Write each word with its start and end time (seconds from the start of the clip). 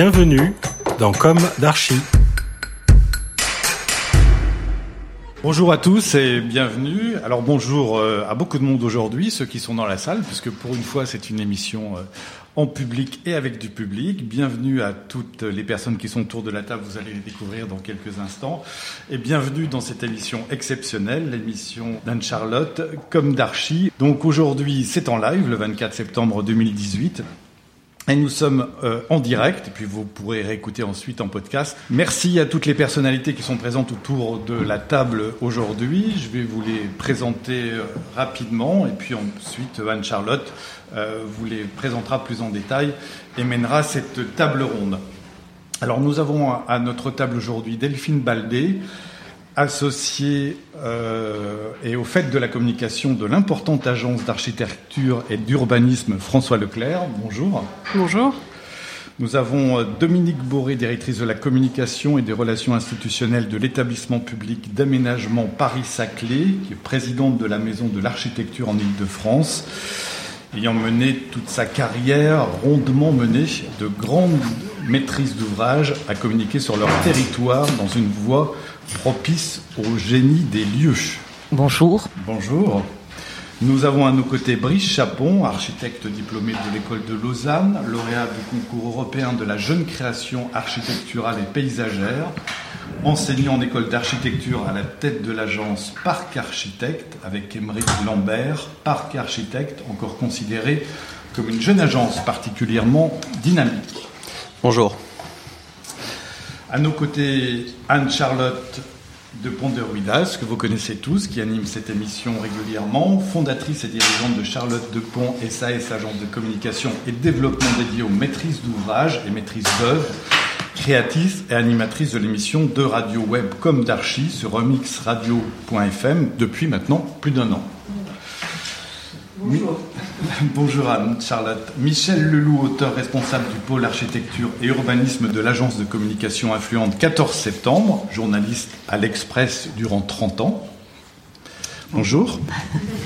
Bienvenue 0.00 0.52
dans 1.00 1.10
Comme 1.10 1.40
d'Archie. 1.58 1.98
Bonjour 5.42 5.72
à 5.72 5.78
tous 5.78 6.14
et 6.14 6.40
bienvenue. 6.40 7.16
Alors 7.24 7.42
bonjour 7.42 7.98
euh, 7.98 8.24
à 8.28 8.36
beaucoup 8.36 8.60
de 8.60 8.62
monde 8.62 8.84
aujourd'hui, 8.84 9.32
ceux 9.32 9.44
qui 9.44 9.58
sont 9.58 9.74
dans 9.74 9.86
la 9.86 9.98
salle, 9.98 10.20
puisque 10.22 10.50
pour 10.50 10.76
une 10.76 10.84
fois 10.84 11.04
c'est 11.04 11.30
une 11.30 11.40
émission 11.40 11.96
euh, 11.96 12.02
en 12.54 12.68
public 12.68 13.22
et 13.26 13.34
avec 13.34 13.58
du 13.58 13.70
public. 13.70 14.28
Bienvenue 14.28 14.82
à 14.82 14.92
toutes 14.92 15.42
les 15.42 15.64
personnes 15.64 15.96
qui 15.96 16.08
sont 16.08 16.20
autour 16.20 16.44
de 16.44 16.52
la 16.52 16.62
table, 16.62 16.84
vous 16.88 16.96
allez 16.96 17.12
les 17.12 17.18
découvrir 17.18 17.66
dans 17.66 17.78
quelques 17.78 18.20
instants. 18.20 18.62
Et 19.10 19.18
bienvenue 19.18 19.66
dans 19.66 19.80
cette 19.80 20.04
émission 20.04 20.44
exceptionnelle, 20.52 21.28
l'émission 21.28 22.00
d'Anne-Charlotte 22.06 22.82
comme 23.10 23.34
d'Archie. 23.34 23.90
Donc 23.98 24.24
aujourd'hui 24.24 24.84
c'est 24.84 25.08
en 25.08 25.18
live, 25.18 25.48
le 25.48 25.56
24 25.56 25.92
septembre 25.92 26.44
2018. 26.44 27.24
Et 28.10 28.16
nous 28.16 28.30
sommes 28.30 28.68
euh, 28.84 29.02
en 29.10 29.20
direct, 29.20 29.68
et 29.68 29.70
puis 29.70 29.84
vous 29.84 30.02
pourrez 30.02 30.40
réécouter 30.40 30.82
ensuite 30.82 31.20
en 31.20 31.28
podcast. 31.28 31.76
Merci 31.90 32.40
à 32.40 32.46
toutes 32.46 32.64
les 32.64 32.72
personnalités 32.72 33.34
qui 33.34 33.42
sont 33.42 33.58
présentes 33.58 33.92
autour 33.92 34.38
de 34.38 34.54
la 34.54 34.78
table 34.78 35.34
aujourd'hui. 35.42 36.14
Je 36.16 36.30
vais 36.30 36.42
vous 36.42 36.62
les 36.62 36.88
présenter 36.96 37.70
euh, 37.70 37.82
rapidement, 38.16 38.86
et 38.86 38.92
puis 38.98 39.14
ensuite 39.14 39.82
Anne-Charlotte 39.86 40.50
euh, 40.96 41.22
vous 41.26 41.44
les 41.44 41.64
présentera 41.64 42.24
plus 42.24 42.40
en 42.40 42.48
détail 42.48 42.94
et 43.36 43.44
mènera 43.44 43.82
cette 43.82 44.34
table 44.36 44.62
ronde. 44.62 44.98
Alors 45.82 46.00
nous 46.00 46.18
avons 46.18 46.50
à 46.66 46.78
notre 46.78 47.10
table 47.10 47.36
aujourd'hui 47.36 47.76
Delphine 47.76 48.20
Baldé, 48.20 48.78
associé 49.58 50.56
euh, 50.76 51.72
et 51.82 51.96
au 51.96 52.04
fait 52.04 52.30
de 52.30 52.38
la 52.38 52.46
communication 52.46 53.12
de 53.12 53.26
l'importante 53.26 53.88
agence 53.88 54.24
d'architecture 54.24 55.24
et 55.30 55.36
d'urbanisme 55.36 56.18
François 56.20 56.58
Leclerc. 56.58 57.02
Bonjour. 57.20 57.64
Bonjour. 57.96 58.34
Nous 59.18 59.34
avons 59.34 59.80
euh, 59.80 59.84
Dominique 59.98 60.38
Boré, 60.38 60.76
directrice 60.76 61.18
de 61.18 61.24
la 61.24 61.34
communication 61.34 62.18
et 62.18 62.22
des 62.22 62.32
relations 62.32 62.72
institutionnelles 62.72 63.48
de 63.48 63.56
l'établissement 63.56 64.20
public 64.20 64.74
d'aménagement 64.74 65.46
Paris-Saclay, 65.46 66.54
qui 66.64 66.74
est 66.74 66.80
présidente 66.80 67.36
de 67.36 67.46
la 67.46 67.58
Maison 67.58 67.88
de 67.88 68.00
l'Architecture 68.00 68.68
en 68.68 68.78
Ile-de-France, 68.78 69.64
ayant 70.56 70.72
mené 70.72 71.16
toute 71.32 71.48
sa 71.48 71.66
carrière 71.66 72.46
rondement 72.62 73.10
menée 73.10 73.46
de 73.80 73.88
grandes 73.88 74.38
maîtrises 74.88 75.34
d'ouvrage 75.34 75.94
à 76.08 76.14
communiquer 76.14 76.60
sur 76.60 76.76
leur 76.76 76.88
territoire 77.02 77.66
dans 77.76 77.88
une 77.88 78.08
voie 78.08 78.54
propice 78.94 79.62
au 79.78 79.96
génie 79.98 80.40
des 80.40 80.64
lieux. 80.64 80.94
Bonjour. 81.52 82.08
Bonjour. 82.26 82.82
Nous 83.60 83.84
avons 83.84 84.06
à 84.06 84.12
nos 84.12 84.22
côtés 84.22 84.54
Brice 84.54 84.88
Chapon, 84.88 85.44
architecte 85.44 86.06
diplômé 86.06 86.52
de 86.52 86.74
l'école 86.74 87.04
de 87.06 87.14
Lausanne, 87.14 87.80
lauréat 87.88 88.26
du 88.26 88.60
concours 88.60 88.90
européen 88.90 89.32
de 89.32 89.44
la 89.44 89.56
jeune 89.56 89.84
création 89.84 90.48
architecturale 90.54 91.38
et 91.40 91.52
paysagère, 91.52 92.26
enseignant 93.02 93.54
en 93.54 93.60
école 93.60 93.88
d'architecture 93.88 94.64
à 94.68 94.72
la 94.72 94.84
tête 94.84 95.22
de 95.22 95.32
l'agence 95.32 95.92
Parc 96.04 96.36
Architecte 96.36 97.16
avec 97.24 97.56
Émeric 97.56 97.84
Lambert, 98.06 98.68
Parc 98.84 99.16
Architecte, 99.16 99.82
encore 99.90 100.18
considéré 100.18 100.86
comme 101.34 101.48
une 101.48 101.60
jeune 101.60 101.80
agence 101.80 102.24
particulièrement 102.24 103.18
dynamique. 103.42 104.06
Bonjour. 104.62 104.96
À 106.70 106.78
nos 106.78 106.90
côtés, 106.90 107.64
Anne-Charlotte 107.88 108.82
de 109.42 109.48
Pont-de-Ruidas, 109.48 110.36
que 110.38 110.44
vous 110.44 110.58
connaissez 110.58 110.96
tous, 110.96 111.26
qui 111.26 111.40
anime 111.40 111.64
cette 111.64 111.88
émission 111.88 112.34
régulièrement, 112.42 113.20
fondatrice 113.20 113.84
et 113.84 113.88
dirigeante 113.88 114.36
de 114.38 114.44
Charlotte 114.44 114.92
de 114.92 115.00
Pont 115.00 115.34
SAS, 115.48 115.90
agence 115.92 116.20
de 116.20 116.26
communication 116.26 116.90
et 117.06 117.12
développement 117.12 117.70
dédiée 117.78 118.02
aux 118.02 118.10
maîtrises 118.10 118.60
d'ouvrage 118.62 119.22
et 119.26 119.30
maîtrises 119.30 119.64
d'œuvre, 119.80 120.04
créatrice 120.74 121.42
et 121.48 121.54
animatrice 121.54 122.12
de 122.12 122.18
l'émission 122.18 122.66
de 122.66 122.82
radio 122.82 123.22
web 123.22 123.46
comme 123.60 123.84
d'archi 123.84 124.28
sur 124.28 124.50
remixradio.fm 124.50 126.32
depuis 126.38 126.66
maintenant 126.66 126.98
plus 127.22 127.30
d'un 127.30 127.50
an. 127.50 127.62
Bonjour. 129.48 129.78
Bonjour 130.54 130.90
Anne-Charlotte. 130.90 131.72
Michel 131.78 132.22
Leloup, 132.22 132.60
auteur 132.64 132.94
responsable 132.94 133.48
du 133.50 133.58
pôle 133.60 133.82
architecture 133.86 134.50
et 134.62 134.66
urbanisme 134.66 135.28
de 135.28 135.40
l'agence 135.40 135.78
de 135.78 135.84
communication 135.84 136.52
influente 136.52 136.98
14 136.98 137.32
septembre, 137.32 138.06
journaliste 138.12 138.68
à 138.88 138.98
l'Express 138.98 139.70
durant 139.74 140.02
30 140.02 140.42
ans. 140.42 140.68
Bonjour. 141.92 142.38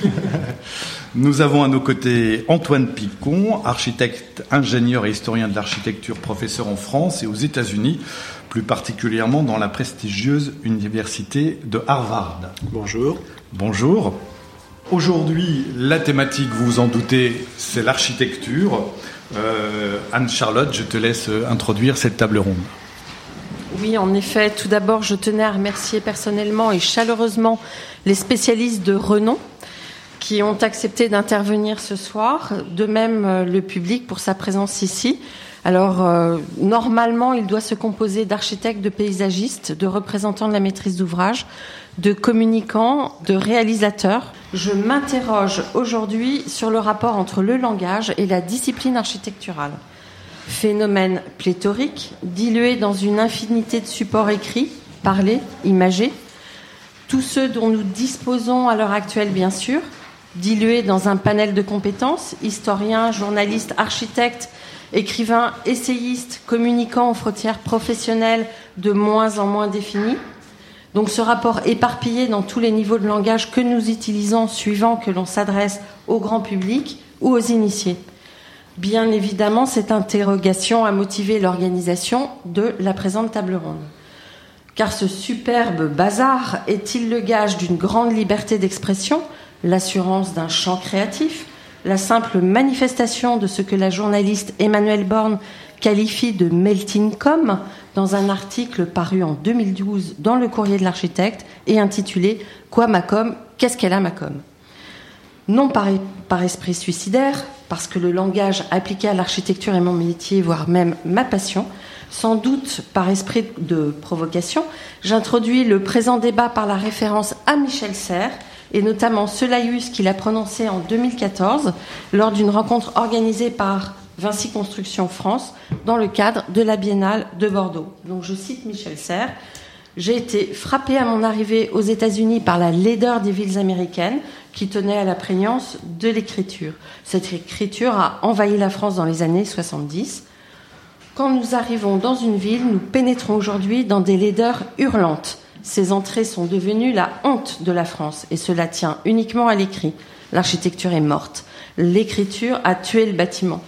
Nous 1.14 1.42
avons 1.42 1.62
à 1.62 1.68
nos 1.68 1.80
côtés 1.80 2.44
Antoine 2.48 2.88
Picon, 2.88 3.64
architecte, 3.64 4.42
ingénieur 4.50 5.06
et 5.06 5.10
historien 5.10 5.46
de 5.46 5.54
l'architecture, 5.54 6.16
professeur 6.16 6.66
en 6.66 6.76
France 6.76 7.22
et 7.22 7.28
aux 7.28 7.34
États-Unis, 7.34 8.00
plus 8.48 8.64
particulièrement 8.64 9.44
dans 9.44 9.58
la 9.58 9.68
prestigieuse 9.68 10.54
université 10.64 11.60
de 11.64 11.84
Harvard. 11.86 12.40
Bonjour. 12.72 13.20
Bonjour. 13.52 14.18
Aujourd'hui, 14.90 15.66
la 15.76 15.98
thématique, 15.98 16.48
vous 16.50 16.66
vous 16.66 16.80
en 16.80 16.86
doutez, 16.86 17.46
c'est 17.56 17.82
l'architecture. 17.82 18.84
Euh, 19.36 19.98
Anne-Charlotte, 20.12 20.72
je 20.72 20.82
te 20.82 20.98
laisse 20.98 21.30
introduire 21.48 21.96
cette 21.96 22.16
table 22.16 22.38
ronde. 22.38 22.56
Oui, 23.80 23.96
en 23.96 24.12
effet, 24.12 24.50
tout 24.50 24.68
d'abord, 24.68 25.02
je 25.02 25.14
tenais 25.14 25.44
à 25.44 25.52
remercier 25.52 26.00
personnellement 26.00 26.72
et 26.72 26.78
chaleureusement 26.78 27.58
les 28.04 28.14
spécialistes 28.14 28.82
de 28.82 28.94
renom 28.94 29.38
qui 30.20 30.42
ont 30.42 30.58
accepté 30.60 31.08
d'intervenir 31.08 31.80
ce 31.80 31.96
soir, 31.96 32.52
de 32.70 32.86
même 32.86 33.24
euh, 33.24 33.44
le 33.44 33.60
public 33.60 34.06
pour 34.06 34.20
sa 34.20 34.34
présence 34.34 34.82
ici. 34.82 35.18
Alors, 35.64 36.06
euh, 36.06 36.38
normalement, 36.58 37.32
il 37.32 37.46
doit 37.46 37.60
se 37.60 37.74
composer 37.74 38.24
d'architectes, 38.24 38.82
de 38.82 38.88
paysagistes, 38.88 39.72
de 39.72 39.86
représentants 39.86 40.48
de 40.48 40.52
la 40.52 40.60
maîtrise 40.60 40.96
d'ouvrage, 40.96 41.46
de 41.98 42.12
communicants, 42.12 43.16
de 43.26 43.34
réalisateurs. 43.34 44.32
Je 44.54 44.70
m'interroge 44.70 45.62
aujourd'hui 45.72 46.44
sur 46.46 46.70
le 46.70 46.78
rapport 46.78 47.16
entre 47.16 47.42
le 47.42 47.56
langage 47.56 48.12
et 48.18 48.26
la 48.26 48.42
discipline 48.42 48.98
architecturale. 48.98 49.72
Phénomène 50.46 51.22
pléthorique, 51.38 52.12
dilué 52.22 52.76
dans 52.76 52.92
une 52.92 53.18
infinité 53.18 53.80
de 53.80 53.86
supports 53.86 54.28
écrits, 54.28 54.68
parlés, 55.02 55.40
imagés, 55.64 56.12
tous 57.08 57.22
ceux 57.22 57.48
dont 57.48 57.68
nous 57.68 57.82
disposons 57.82 58.68
à 58.68 58.76
l'heure 58.76 58.92
actuelle, 58.92 59.30
bien 59.30 59.50
sûr, 59.50 59.80
dilués 60.34 60.82
dans 60.82 61.08
un 61.08 61.16
panel 61.16 61.54
de 61.54 61.62
compétences, 61.62 62.36
historiens, 62.42 63.10
journalistes, 63.10 63.72
architectes, 63.78 64.50
écrivains, 64.92 65.52
essayistes, 65.64 66.42
communicants 66.46 67.10
aux 67.10 67.14
frontières 67.14 67.58
professionnelles 67.58 68.46
de 68.76 68.92
moins 68.92 69.38
en 69.38 69.46
moins 69.46 69.68
définies. 69.68 70.18
Donc 70.94 71.08
ce 71.08 71.20
rapport 71.20 71.60
éparpillé 71.64 72.28
dans 72.28 72.42
tous 72.42 72.60
les 72.60 72.70
niveaux 72.70 72.98
de 72.98 73.06
langage 73.06 73.50
que 73.50 73.60
nous 73.60 73.88
utilisons 73.88 74.46
suivant 74.46 74.96
que 74.96 75.10
l'on 75.10 75.24
s'adresse 75.24 75.80
au 76.06 76.18
grand 76.18 76.40
public 76.40 77.02
ou 77.20 77.30
aux 77.30 77.38
initiés. 77.38 77.96
Bien 78.76 79.10
évidemment, 79.10 79.66
cette 79.66 79.92
interrogation 79.92 80.84
a 80.84 80.92
motivé 80.92 81.38
l'organisation 81.38 82.30
de 82.44 82.74
la 82.78 82.94
présente 82.94 83.32
table 83.32 83.54
ronde. 83.54 83.82
Car 84.74 84.92
ce 84.92 85.06
superbe 85.06 85.88
bazar 85.88 86.58
est-il 86.66 87.10
le 87.10 87.20
gage 87.20 87.58
d'une 87.58 87.76
grande 87.76 88.16
liberté 88.16 88.58
d'expression, 88.58 89.22
l'assurance 89.64 90.32
d'un 90.32 90.48
champ 90.48 90.78
créatif, 90.78 91.46
la 91.84 91.98
simple 91.98 92.38
manifestation 92.38 93.36
de 93.36 93.46
ce 93.46 93.60
que 93.60 93.76
la 93.76 93.90
journaliste 93.90 94.54
Emmanuelle 94.58 95.04
Borne 95.04 95.38
qualifie 95.82 96.32
de 96.32 96.48
melting 96.48 97.14
com 97.16 97.58
dans 97.94 98.14
un 98.14 98.30
article 98.30 98.86
paru 98.86 99.22
en 99.22 99.32
2012 99.32 100.14
dans 100.20 100.36
le 100.36 100.48
courrier 100.48 100.78
de 100.78 100.84
l'architecte 100.84 101.44
et 101.66 101.78
intitulé 101.78 102.38
Quoi 102.70 102.86
ma 102.86 103.02
com? 103.02 103.34
Qu'est-ce 103.58 103.76
qu'elle 103.76 103.92
a 103.92 104.00
ma 104.00 104.12
com? 104.12 104.32
Non 105.48 105.68
par, 105.68 106.42
esprit 106.42 106.72
suicidaire, 106.72 107.44
parce 107.68 107.86
que 107.88 107.98
le 107.98 108.12
langage 108.12 108.64
appliqué 108.70 109.08
à 109.08 109.14
l'architecture 109.14 109.74
est 109.74 109.80
mon 109.80 109.92
métier, 109.92 110.40
voire 110.40 110.68
même 110.68 110.94
ma 111.04 111.24
passion, 111.24 111.66
sans 112.10 112.36
doute 112.36 112.82
par 112.94 113.10
esprit 113.10 113.46
de 113.58 113.94
provocation, 114.00 114.64
j'introduis 115.02 115.64
le 115.64 115.82
présent 115.82 116.18
débat 116.18 116.48
par 116.48 116.66
la 116.66 116.76
référence 116.76 117.34
à 117.46 117.56
Michel 117.56 117.94
Serres, 117.94 118.38
et 118.72 118.82
notamment 118.82 119.26
ce 119.26 119.44
qu'il 119.90 120.08
a 120.08 120.14
prononcé 120.14 120.68
en 120.68 120.78
2014 120.78 121.74
lors 122.12 122.30
d'une 122.30 122.50
rencontre 122.50 122.92
organisée 122.94 123.50
par 123.50 123.94
Vinci 124.18 124.50
Construction 124.50 125.08
France 125.08 125.54
dans 125.86 125.96
le 125.96 126.08
cadre 126.08 126.44
de 126.50 126.62
la 126.62 126.76
Biennale 126.76 127.26
de 127.38 127.48
Bordeaux. 127.48 127.92
Donc 128.04 128.22
je 128.22 128.34
cite 128.34 128.66
Michel 128.66 128.98
Serres. 128.98 129.32
J'ai 129.96 130.16
été 130.16 130.46
frappé 130.46 130.96
à 130.96 131.04
mon 131.04 131.22
arrivée 131.22 131.68
aux 131.70 131.80
États-Unis 131.80 132.40
par 132.40 132.58
la 132.58 132.70
laideur 132.70 133.20
des 133.20 133.30
villes 133.30 133.58
américaines 133.58 134.20
qui 134.52 134.68
tenaient 134.68 134.96
à 134.96 135.04
la 135.04 135.14
prégnance 135.14 135.78
de 136.00 136.08
l'écriture. 136.08 136.72
Cette 137.04 137.32
écriture 137.32 137.92
a 137.92 138.18
envahi 138.22 138.56
la 138.56 138.70
France 138.70 138.96
dans 138.96 139.04
les 139.04 139.22
années 139.22 139.44
70. 139.44 140.24
Quand 141.14 141.28
nous 141.28 141.54
arrivons 141.54 141.98
dans 141.98 142.14
une 142.14 142.36
ville, 142.36 142.66
nous 142.66 142.78
pénétrons 142.78 143.34
aujourd'hui 143.34 143.84
dans 143.84 144.00
des 144.00 144.16
laideurs 144.16 144.62
hurlantes. 144.78 145.38
Ces 145.62 145.92
entrées 145.92 146.24
sont 146.24 146.46
devenues 146.46 146.92
la 146.92 147.10
honte 147.24 147.62
de 147.62 147.70
la 147.70 147.84
France 147.84 148.26
et 148.30 148.36
cela 148.36 148.66
tient 148.66 148.98
uniquement 149.04 149.46
à 149.46 149.54
l'écrit. 149.54 149.92
L'architecture 150.32 150.92
est 150.92 151.00
morte. 151.00 151.44
L'écriture 151.76 152.60
a 152.64 152.74
tué 152.74 153.04
le 153.04 153.12
bâtiment. 153.12 153.60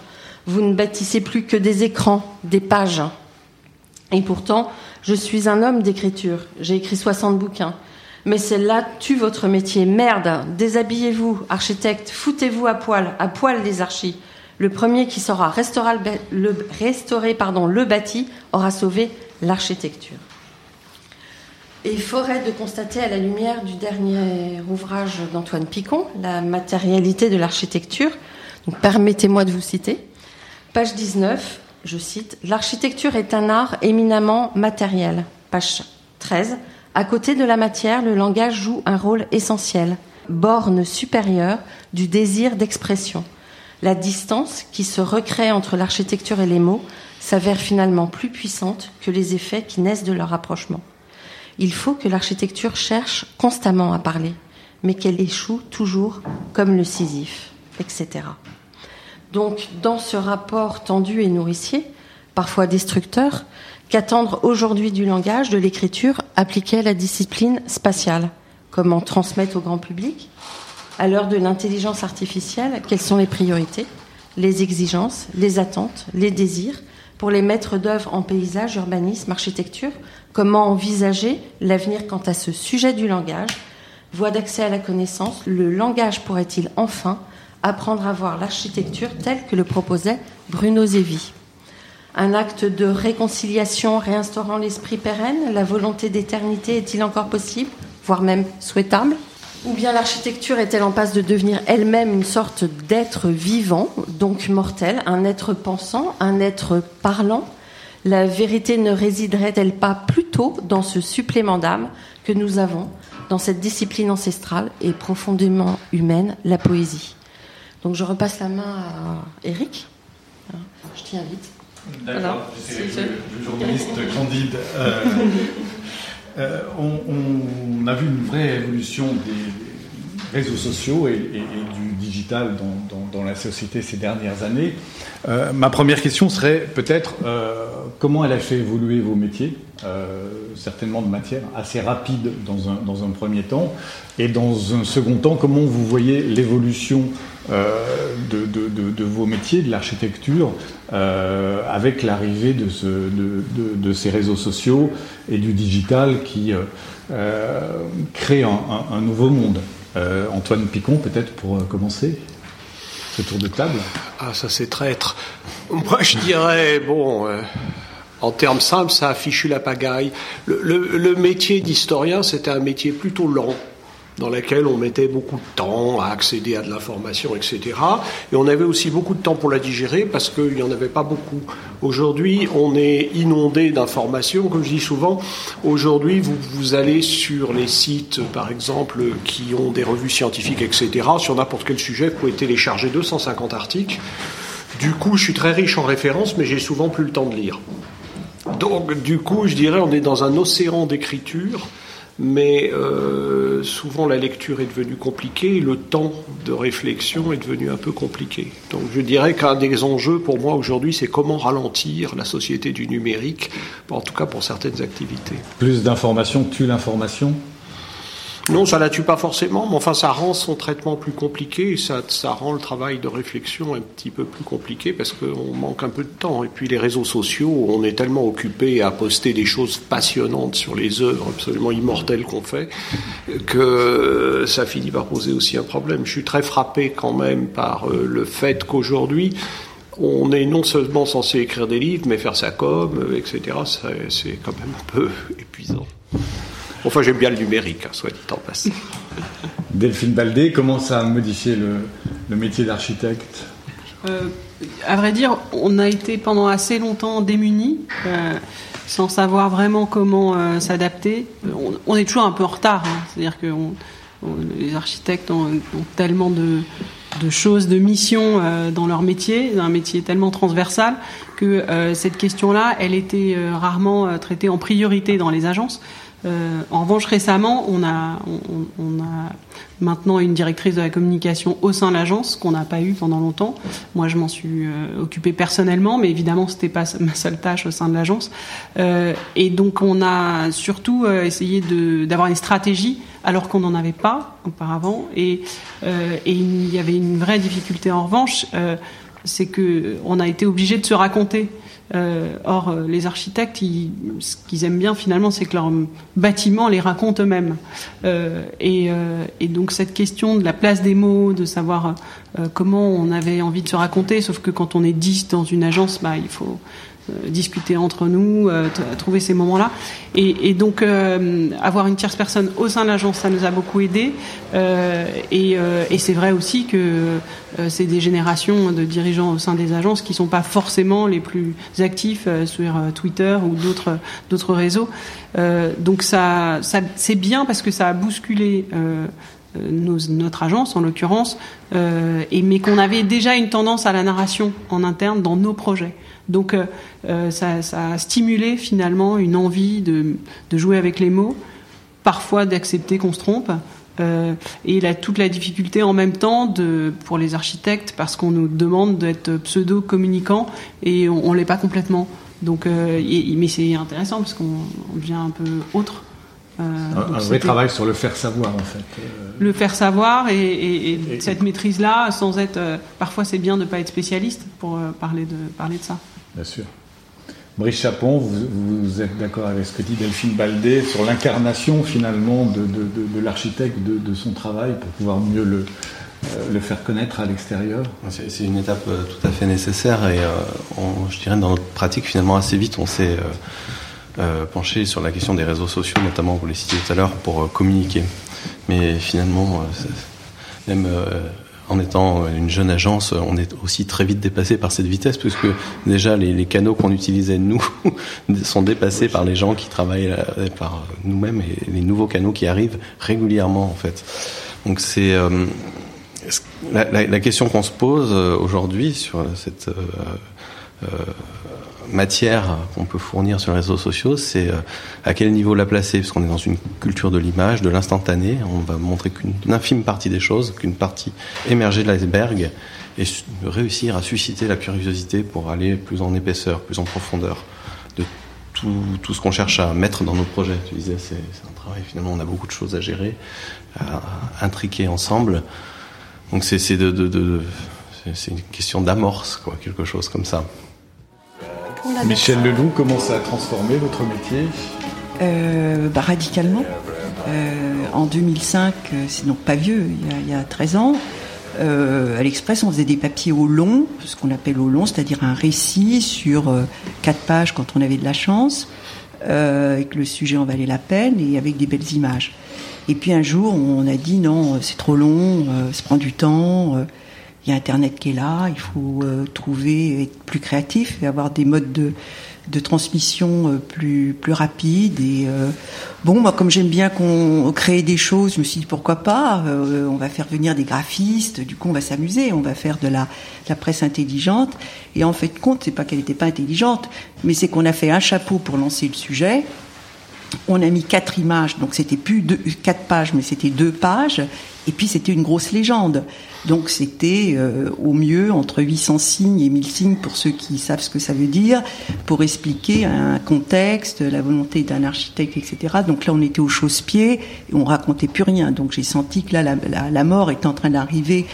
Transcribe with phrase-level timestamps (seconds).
[0.47, 3.01] Vous ne bâtissez plus que des écrans, des pages.
[4.11, 4.71] Et pourtant,
[5.01, 6.39] je suis un homme d'écriture.
[6.59, 7.75] J'ai écrit 60 bouquins.
[8.25, 9.85] Mais celle-là tue votre métier.
[9.85, 14.17] Merde, déshabillez-vous, architecte, foutez-vous à poil, à poil les archis.
[14.57, 15.95] Le premier qui saura restaurer
[16.31, 20.17] le, bâti aura sauvé l'architecture.
[21.83, 27.37] Et faudrait de constater à la lumière du dernier ouvrage d'Antoine Picon, La matérialité de
[27.37, 28.09] l'architecture.
[28.81, 29.99] Permettez-moi de vous citer.
[30.75, 35.23] Page 19, je cite, L'architecture est un art éminemment matériel.
[35.49, 35.83] Page
[36.19, 36.57] 13,
[36.93, 39.95] À côté de la matière, le langage joue un rôle essentiel,
[40.27, 41.59] borne supérieure
[41.93, 43.23] du désir d'expression.
[43.83, 46.83] La distance qui se recrée entre l'architecture et les mots
[47.21, 50.81] s'avère finalement plus puissante que les effets qui naissent de leur rapprochement.
[51.57, 54.33] Il faut que l'architecture cherche constamment à parler,
[54.83, 56.19] mais qu'elle échoue toujours
[56.51, 58.25] comme le Sisyphe, etc.
[59.33, 61.85] Donc, dans ce rapport tendu et nourricier,
[62.35, 63.45] parfois destructeur,
[63.89, 68.29] qu'attendre aujourd'hui du langage, de l'écriture, appliquée à la discipline spatiale
[68.71, 70.29] Comment transmettre au grand public
[70.99, 73.85] À l'heure de l'intelligence artificielle, quelles sont les priorités,
[74.35, 76.81] les exigences, les attentes, les désirs
[77.17, 79.91] pour les maîtres d'œuvre en paysage, urbanisme, architecture
[80.33, 83.51] Comment envisager l'avenir quant à ce sujet du langage?
[84.11, 87.19] Voie d'accès à la connaissance, le langage pourrait-il enfin
[87.65, 90.19] apprendre à voir l'architecture telle que le proposait
[90.49, 91.33] Bruno Zevi
[92.15, 97.71] Un acte de réconciliation réinstaurant l'esprit pérenne La volonté d'éternité est-il encore possible,
[98.05, 99.15] voire même souhaitable?
[99.65, 105.01] Ou bien l'architecture est-elle en passe de devenir elle-même une sorte d'être vivant, donc mortel,
[105.07, 107.45] un être pensant, un être parlant?
[108.03, 111.89] La vérité ne résiderait-elle pas plutôt dans ce supplément d'âme
[112.25, 112.87] que nous avons
[113.31, 117.15] dans cette discipline ancestrale et profondément humaine, la poésie?
[117.85, 119.85] Donc je repasse la main à Eric.
[120.95, 121.51] Je t'y invite.
[122.01, 124.55] D'accord, c'est le, journaliste candide.
[124.75, 125.03] Euh,
[126.39, 129.64] euh, on, on, a vu une vraie évolution des
[130.35, 132.55] réseaux sociaux et, du digital
[133.13, 134.73] dans, la société ces dernières années.
[135.27, 137.65] Euh, ma première question serait peut-être euh,
[137.97, 143.09] comment elle a fait évoluer vos métiers, euh, certainement de matière assez rapide dans un,
[143.11, 143.73] premier temps,
[144.19, 147.03] et dans un second temps, comment vous voyez l'évolution
[147.49, 150.51] de, vos métiers, de l'architecture,
[150.91, 154.91] avec l'arrivée de, ce, de, ces réseaux sociaux
[155.31, 156.53] et du digital qui
[158.13, 159.59] crée un, nouveau monde?
[159.95, 162.19] Antoine Picon, peut-être pour commencer
[163.15, 163.79] ce tour de table
[164.19, 165.15] Ah, ça c'est traître.
[165.69, 167.41] Moi je dirais, bon, euh,
[168.21, 170.11] en termes simples, ça a fichu la pagaille.
[170.45, 173.55] Le, le, le métier d'historien, c'était un métier plutôt lent
[174.17, 177.73] dans laquelle on mettait beaucoup de temps à accéder à de l'information, etc.
[178.31, 180.87] Et on avait aussi beaucoup de temps pour la digérer parce qu'il n'y en avait
[180.87, 181.41] pas beaucoup.
[181.81, 184.47] Aujourd'hui, on est inondé d'informations.
[184.47, 185.19] Comme je dis souvent,
[185.63, 191.07] aujourd'hui, vous, vous allez sur les sites, par exemple, qui ont des revues scientifiques, etc.
[191.19, 193.99] Sur n'importe quel sujet, vous pouvez télécharger 250 articles.
[194.79, 197.35] Du coup, je suis très riche en références, mais j'ai souvent plus le temps de
[197.35, 197.59] lire.
[198.59, 201.67] Donc, du coup, je dirais, on est dans un océan d'écriture
[202.17, 206.13] mais euh, souvent la lecture est devenue compliquée, le temps
[206.45, 208.51] de réflexion est devenu un peu compliqué.
[208.71, 212.87] Donc je dirais qu'un des enjeux pour moi aujourd'hui, c'est comment ralentir la société du
[212.87, 213.49] numérique,
[213.89, 215.35] en tout cas pour certaines activités.
[215.59, 217.33] Plus d'informations tue l'information?
[218.49, 221.77] Non, ça la tue pas forcément, mais enfin ça rend son traitement plus compliqué, et
[221.77, 225.81] ça, ça rend le travail de réflexion un petit peu plus compliqué parce qu'on manque
[225.81, 226.43] un peu de temps.
[226.43, 230.75] Et puis les réseaux sociaux, on est tellement occupé à poster des choses passionnantes sur
[230.75, 232.69] les œuvres absolument immortelles qu'on fait
[233.47, 236.05] que ça finit par poser aussi un problème.
[236.05, 239.33] Je suis très frappé quand même par euh, le fait qu'aujourd'hui,
[239.97, 243.57] on est non seulement censé écrire des livres, mais faire sa com, etc.
[244.09, 245.09] C'est quand même un peu
[245.39, 245.87] épuisant.
[246.85, 248.69] Enfin, j'aime bien le numérique, hein, soit dit en passant.
[249.73, 253.45] Delphine Baldé, comment ça a modifié le, métier d'architecte?
[254.07, 254.21] Euh,
[254.87, 258.33] À vrai dire, on a été pendant assez longtemps démunis, euh,
[258.85, 261.25] sans savoir vraiment comment euh, s'adapter.
[261.87, 262.99] On, est toujours un peu en retard, hein.
[263.09, 263.47] c'est-à-dire que
[264.57, 265.59] les architectes ont,
[265.95, 266.61] tellement de,
[267.21, 270.95] de, choses, de missions dans leur métier, un métier tellement transversal,
[271.35, 271.63] que
[271.93, 275.79] cette question-là, elle était rarement traitée en priorité dans les agences.
[276.25, 278.19] Euh, en revanche, récemment, on a,
[279.81, 283.19] maintenant une directrice de la communication au sein de l'agence qu'on n'a pas eu pendant
[283.19, 283.55] longtemps.
[283.93, 287.71] Moi, je m'en suis euh, occupée personnellement, mais évidemment, c'était pas ma seule tâche au
[287.71, 288.31] sein de l'agence.
[288.79, 291.61] Euh, et donc, on a surtout essayé
[292.07, 295.05] d'avoir une stratégie alors qu'on n'en avait pas auparavant.
[295.15, 295.41] Et,
[296.25, 298.47] il y avait une vraie difficulté en revanche,
[299.23, 301.49] c'est que on a été obligé de se raconter.
[301.93, 303.61] Euh, or, euh, les architectes,
[304.19, 305.71] ce qu'ils aiment bien finalement, c'est que leurs
[306.15, 307.57] bâtiments les racontent eux-mêmes.
[308.03, 308.89] Euh, et,
[309.47, 311.95] donc cette question de la place des mots, de savoir
[312.53, 315.63] comment on avait envie de se raconter, sauf que quand on est 10 dans une
[315.63, 316.59] agence, bah, il faut
[317.27, 319.71] discuter entre nous, euh, trouver ces moments-là.
[320.15, 323.81] Et, donc, euh, avoir une tierce personne au sein de l'agence, ça nous a beaucoup
[323.81, 324.13] aidé.
[324.53, 325.57] et,
[325.97, 327.17] c'est vrai aussi que
[327.67, 331.55] c'est des générations de dirigeants au sein des agences qui sont pas forcément les plus
[331.79, 334.89] actifs sur Twitter ou d'autres réseaux.
[335.79, 336.59] donc ça,
[336.95, 338.65] c'est bien parce que ça a bousculé.
[340.09, 341.37] notre agence en l'occurrence,
[341.73, 345.93] mais qu'on avait déjà une tendance à la narration en interne dans nos projets.
[346.29, 346.65] Donc euh,
[347.07, 350.15] euh, ça, a stimulé finalement une envie de,
[350.53, 351.35] jouer avec les mots,
[352.03, 353.51] parfois d'accepter qu'on se trompe.
[354.01, 354.33] Euh,
[354.65, 358.49] et a toute la difficulté en même temps de, pour les architectes parce qu'on nous
[358.49, 360.47] demande d'être pseudo-communicants
[360.83, 362.07] et on, ne l'est pas complètement.
[362.41, 364.57] Donc, mais c'est intéressant parce qu'on
[364.95, 366.03] devient un peu autre.
[366.59, 368.83] un, vrai travail sur le faire savoir en fait.
[369.39, 372.59] Le faire savoir et, cette maîtrise-là, sans être.
[372.99, 375.97] parfois, c'est bien de ne pas être spécialiste pour parler de parler de ça.
[376.35, 376.65] Bien sûr.
[377.57, 383.19] Brice Chapon, vous, êtes d'accord avec ce que dit Delphine Baldé sur l'incarnation finalement de,
[383.21, 385.65] l'architecte, de, son travail pour pouvoir mieux le,
[386.25, 387.83] euh, faire connaître à l'extérieur?
[388.09, 390.31] C'est une étape euh, tout à fait nécessaire et euh,
[391.09, 393.17] je dirais dans notre pratique finalement assez vite on s'est
[394.51, 397.49] penché sur la question des réseaux sociaux notamment, vous les citiez tout à l'heure, pour
[397.53, 398.03] communiquer.
[398.67, 399.65] Mais finalement,
[400.67, 400.87] même
[401.69, 405.47] en étant une jeune agence, on est aussi très vite dépassé par cette vitesse, puisque
[405.85, 407.65] déjà les, canaux qu'on utilisait nous
[408.43, 412.47] sont dépassés par les gens qui travaillent euh, par nous-mêmes et les nouveaux canaux qui
[412.47, 414.03] arrivent régulièrement en fait.
[414.65, 415.45] Donc c'est euh,
[416.71, 419.69] la, question qu'on se pose euh, aujourd'hui sur cette
[421.91, 424.59] matière qu'on peut fournir sur les réseaux sociaux, c'est euh,
[425.03, 428.37] à quel niveau la placer, parce qu'on est dans une culture de l'image, de l'instantané.
[428.49, 431.11] On va montrer qu'une infime partie des choses, qu'une partie
[431.49, 432.51] émergée de l'iceberg,
[432.97, 433.03] et
[433.43, 437.43] réussir à susciter la curiosité pour aller plus en épaisseur, plus en profondeur
[437.97, 438.03] de
[438.53, 440.57] tout, ce qu'on cherche à mettre dans nos projets.
[440.69, 443.17] Tu disais, c'est un travail, finalement, on a beaucoup de choses à gérer,
[443.77, 444.01] à
[444.41, 445.43] intriquer ensemble.
[446.31, 446.57] Donc c'est
[448.27, 450.45] une question d'amorce, quoi, quelque chose comme ça.
[452.05, 454.45] Michel Leloup, comment ça a transformé votre métier
[455.21, 456.63] euh, bah, Radicalement.
[457.27, 459.85] Euh, en 2005, euh, c'est donc pas vieux,
[460.23, 460.95] il y a, 13 ans,
[461.59, 465.33] à l'Express, on faisait des papiers au long, ce qu'on appelle au long, c'est-à-dire un
[465.33, 466.53] récit sur
[467.01, 468.67] 4 pages quand on avait de la chance,
[469.23, 472.33] et que le sujet en valait la peine, et avec des belles images.
[472.89, 476.85] Et puis un jour, on a dit non, c'est trop long, ça prend du temps
[477.45, 481.07] il y a Internet qui est là, il faut euh, trouver, être plus créatif et
[481.07, 481.93] avoir des modes de,
[482.47, 484.99] de transmission euh, plus, plus rapides.
[484.99, 485.51] Et euh,
[486.03, 489.43] bon, moi, comme j'aime bien qu'on crée des choses, je me suis dit pourquoi pas,
[489.45, 492.87] on va faire venir des graphistes, du coup on va s'amuser, on va faire de
[492.87, 493.07] la,
[493.47, 494.53] la presse intelligente.
[494.95, 496.89] Et en fait, compte, c'est pas qu'elle n'était pas intelligente,
[497.23, 499.43] mais c'est qu'on a fait un chapeau pour lancer le sujet.
[500.47, 502.23] On a mis quatre images, donc c'était plus
[502.61, 504.21] quatre pages, mais c'était deux pages.
[504.67, 506.03] Et puis c'était une grosse légende.
[506.45, 510.79] Donc c'était euh, au mieux entre 800 signes et 1000 signes pour ceux qui savent
[510.79, 511.63] ce que ça veut dire,
[512.05, 515.77] pour expliquer un contexte, la volonté d'un architecte, etc.
[515.87, 518.51] Donc là on était au chausse-pied et on racontait plus rien.
[518.51, 521.25] Donc j'ai senti que là la, mort est en train d'arriver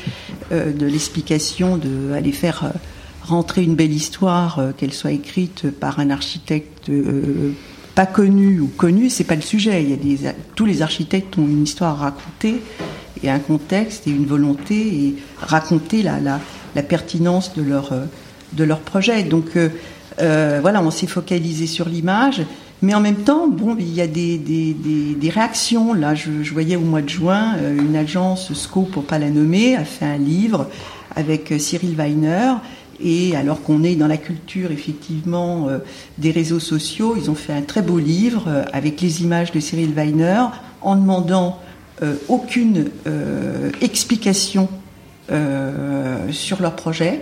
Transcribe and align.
euh, 0.51 0.73
de 0.73 0.85
l'explication 0.85 1.77
de 1.77 2.11
faire 2.31 2.63
euh, 2.63 2.69
rentrer 3.23 3.63
une 3.63 3.75
belle 3.75 3.93
histoire, 3.93 4.61
qu'elle 4.77 4.93
soit 4.93 5.11
écrite 5.11 5.69
par 5.69 5.99
un 5.99 6.09
architecte 6.09 6.89
pas 7.95 8.05
connu 8.05 8.59
ou 8.59 8.67
connu, 8.67 9.09
c'est 9.09 9.23
pas 9.23 9.35
le 9.35 9.41
sujet. 9.41 9.83
Il 9.83 9.89
y 9.89 9.93
a 9.93 9.97
des, 9.97 10.35
tous 10.55 10.65
les 10.65 10.81
architectes 10.81 11.37
ont 11.37 11.45
une 11.45 11.63
histoire 11.63 12.01
à 12.01 12.05
raconter 12.05 12.61
et 13.23 13.29
un 13.29 13.39
contexte 13.39 14.07
et 14.07 14.11
une 14.11 14.25
volonté 14.25 14.75
et 14.75 15.15
raconter 15.39 16.01
la, 16.01 16.19
la, 16.19 16.39
la 16.75 16.83
pertinence 16.83 17.53
de 17.55 17.61
leur, 17.61 17.91
euh, 17.91 18.05
de 18.53 18.63
leur 18.63 18.79
projet. 18.79 19.23
Donc 19.23 19.55
euh, 19.55 19.69
euh, 20.21 20.59
voilà, 20.61 20.81
on 20.81 20.91
s'est 20.91 21.07
focalisé 21.07 21.67
sur 21.67 21.87
l'image, 21.89 22.41
mais 22.81 22.93
en 22.93 22.99
même 22.99 23.23
temps, 23.23 23.47
bon, 23.47 23.75
il 23.77 23.93
y 23.93 24.01
a 24.01 24.07
des, 24.07 24.37
des, 24.37 24.73
des, 24.73 25.13
des 25.15 25.29
réactions. 25.29 25.93
Là, 25.93 26.15
je, 26.15 26.43
je, 26.43 26.53
voyais 26.53 26.75
au 26.75 26.81
mois 26.81 27.01
de 27.01 27.09
juin, 27.09 27.55
une 27.77 27.95
agence, 27.95 28.51
SCO 28.53 28.81
pour 28.81 29.03
pas 29.03 29.19
la 29.19 29.29
nommer, 29.29 29.75
a 29.75 29.85
fait 29.85 30.05
un 30.05 30.17
livre 30.17 30.67
avec 31.15 31.53
Cyril 31.59 31.95
Weiner. 31.95 32.53
Et 33.03 33.35
alors 33.35 33.61
qu'on 33.63 33.83
est 33.83 33.95
dans 33.95 34.07
la 34.07 34.17
culture 34.17 34.71
effectivement 34.71 35.67
des 36.17 36.31
réseaux 36.31 36.59
sociaux, 36.59 37.15
ils 37.17 37.29
ont 37.29 37.35
fait 37.35 37.53
un 37.53 37.61
très 37.61 37.81
beau 37.81 37.99
livre 37.99 38.65
avec 38.73 39.01
les 39.01 39.23
images 39.23 39.51
de 39.51 39.59
Cyril 39.59 39.93
Weiner 39.93 40.43
en 40.81 40.95
demandant 40.95 41.59
euh, 42.03 42.15
aucune 42.29 42.89
euh, 43.05 43.69
explication 43.79 44.67
euh, 45.31 46.31
sur 46.31 46.59
leur 46.59 46.75
projet. 46.75 47.21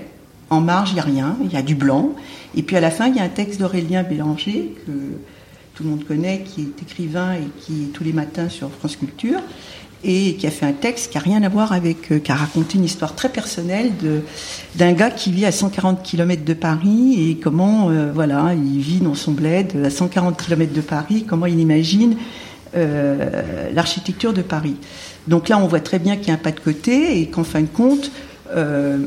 En 0.49 0.61
marge, 0.61 0.91
il 0.91 0.93
n'y 0.93 0.99
a 1.01 1.03
rien, 1.03 1.37
il 1.43 1.51
y 1.51 1.57
a 1.57 1.61
du 1.61 1.75
blanc. 1.75 2.13
Et 2.55 2.63
puis 2.63 2.77
à 2.77 2.79
la 2.79 2.89
fin, 2.89 3.07
il 3.07 3.15
y 3.17 3.19
a 3.19 3.23
un 3.23 3.29
texte 3.29 3.59
d'Aurélien 3.59 4.03
Bélanger, 4.03 4.73
que 4.85 4.91
tout 5.75 5.83
le 5.83 5.89
monde 5.89 6.05
connaît, 6.05 6.43
qui 6.43 6.61
est 6.61 6.81
écrivain 6.81 7.33
et 7.33 7.43
qui 7.59 7.83
est 7.83 7.87
tous 7.87 8.05
les 8.05 8.13
matins 8.13 8.47
sur 8.47 8.71
France 8.71 8.95
Culture, 8.95 9.41
et 10.03 10.35
qui 10.35 10.47
a 10.47 10.51
fait 10.51 10.65
un 10.65 10.73
texte 10.73 11.11
qui 11.11 11.17
n'a 11.17 11.23
rien 11.23 11.43
à 11.43 11.49
voir 11.49 11.73
avec, 11.73 12.23
qui 12.23 12.31
a 12.31 12.35
raconté 12.35 12.77
une 12.77 12.85
histoire 12.85 13.15
très 13.15 13.29
personnelle 13.29 13.91
d'un 14.75 14.93
gars 14.93 15.11
qui 15.11 15.31
vit 15.31 15.45
à 15.45 15.51
140 15.51 16.03
km 16.03 16.45
de 16.45 16.53
Paris 16.53 17.29
et 17.29 17.35
comment, 17.35 17.89
voilà, 18.13 18.53
il 18.53 18.79
vit 18.79 18.99
dans 18.99 19.15
son 19.15 19.33
bled 19.33 19.75
à 19.85 19.89
140 19.89 20.41
km 20.41 20.73
de 20.73 20.81
Paris, 20.81 21.25
comment 21.27 21.47
il 21.47 21.59
imagine 21.59 22.15
euh, 22.75 23.71
l'architecture 23.73 24.31
de 24.31 24.43
Paris. 24.43 24.75
Donc 25.27 25.49
là, 25.49 25.57
on 25.57 25.65
voit 25.65 25.79
très 25.79 25.97
bien 25.97 26.17
qu'il 26.17 26.27
y 26.27 26.31
a 26.31 26.35
un 26.35 26.37
pas 26.37 26.51
de 26.51 26.59
côté 26.59 27.19
et 27.19 27.27
qu'en 27.27 27.43
fin 27.43 27.61
de 27.61 27.67
compte, 27.67 28.11
euh, 28.51 28.99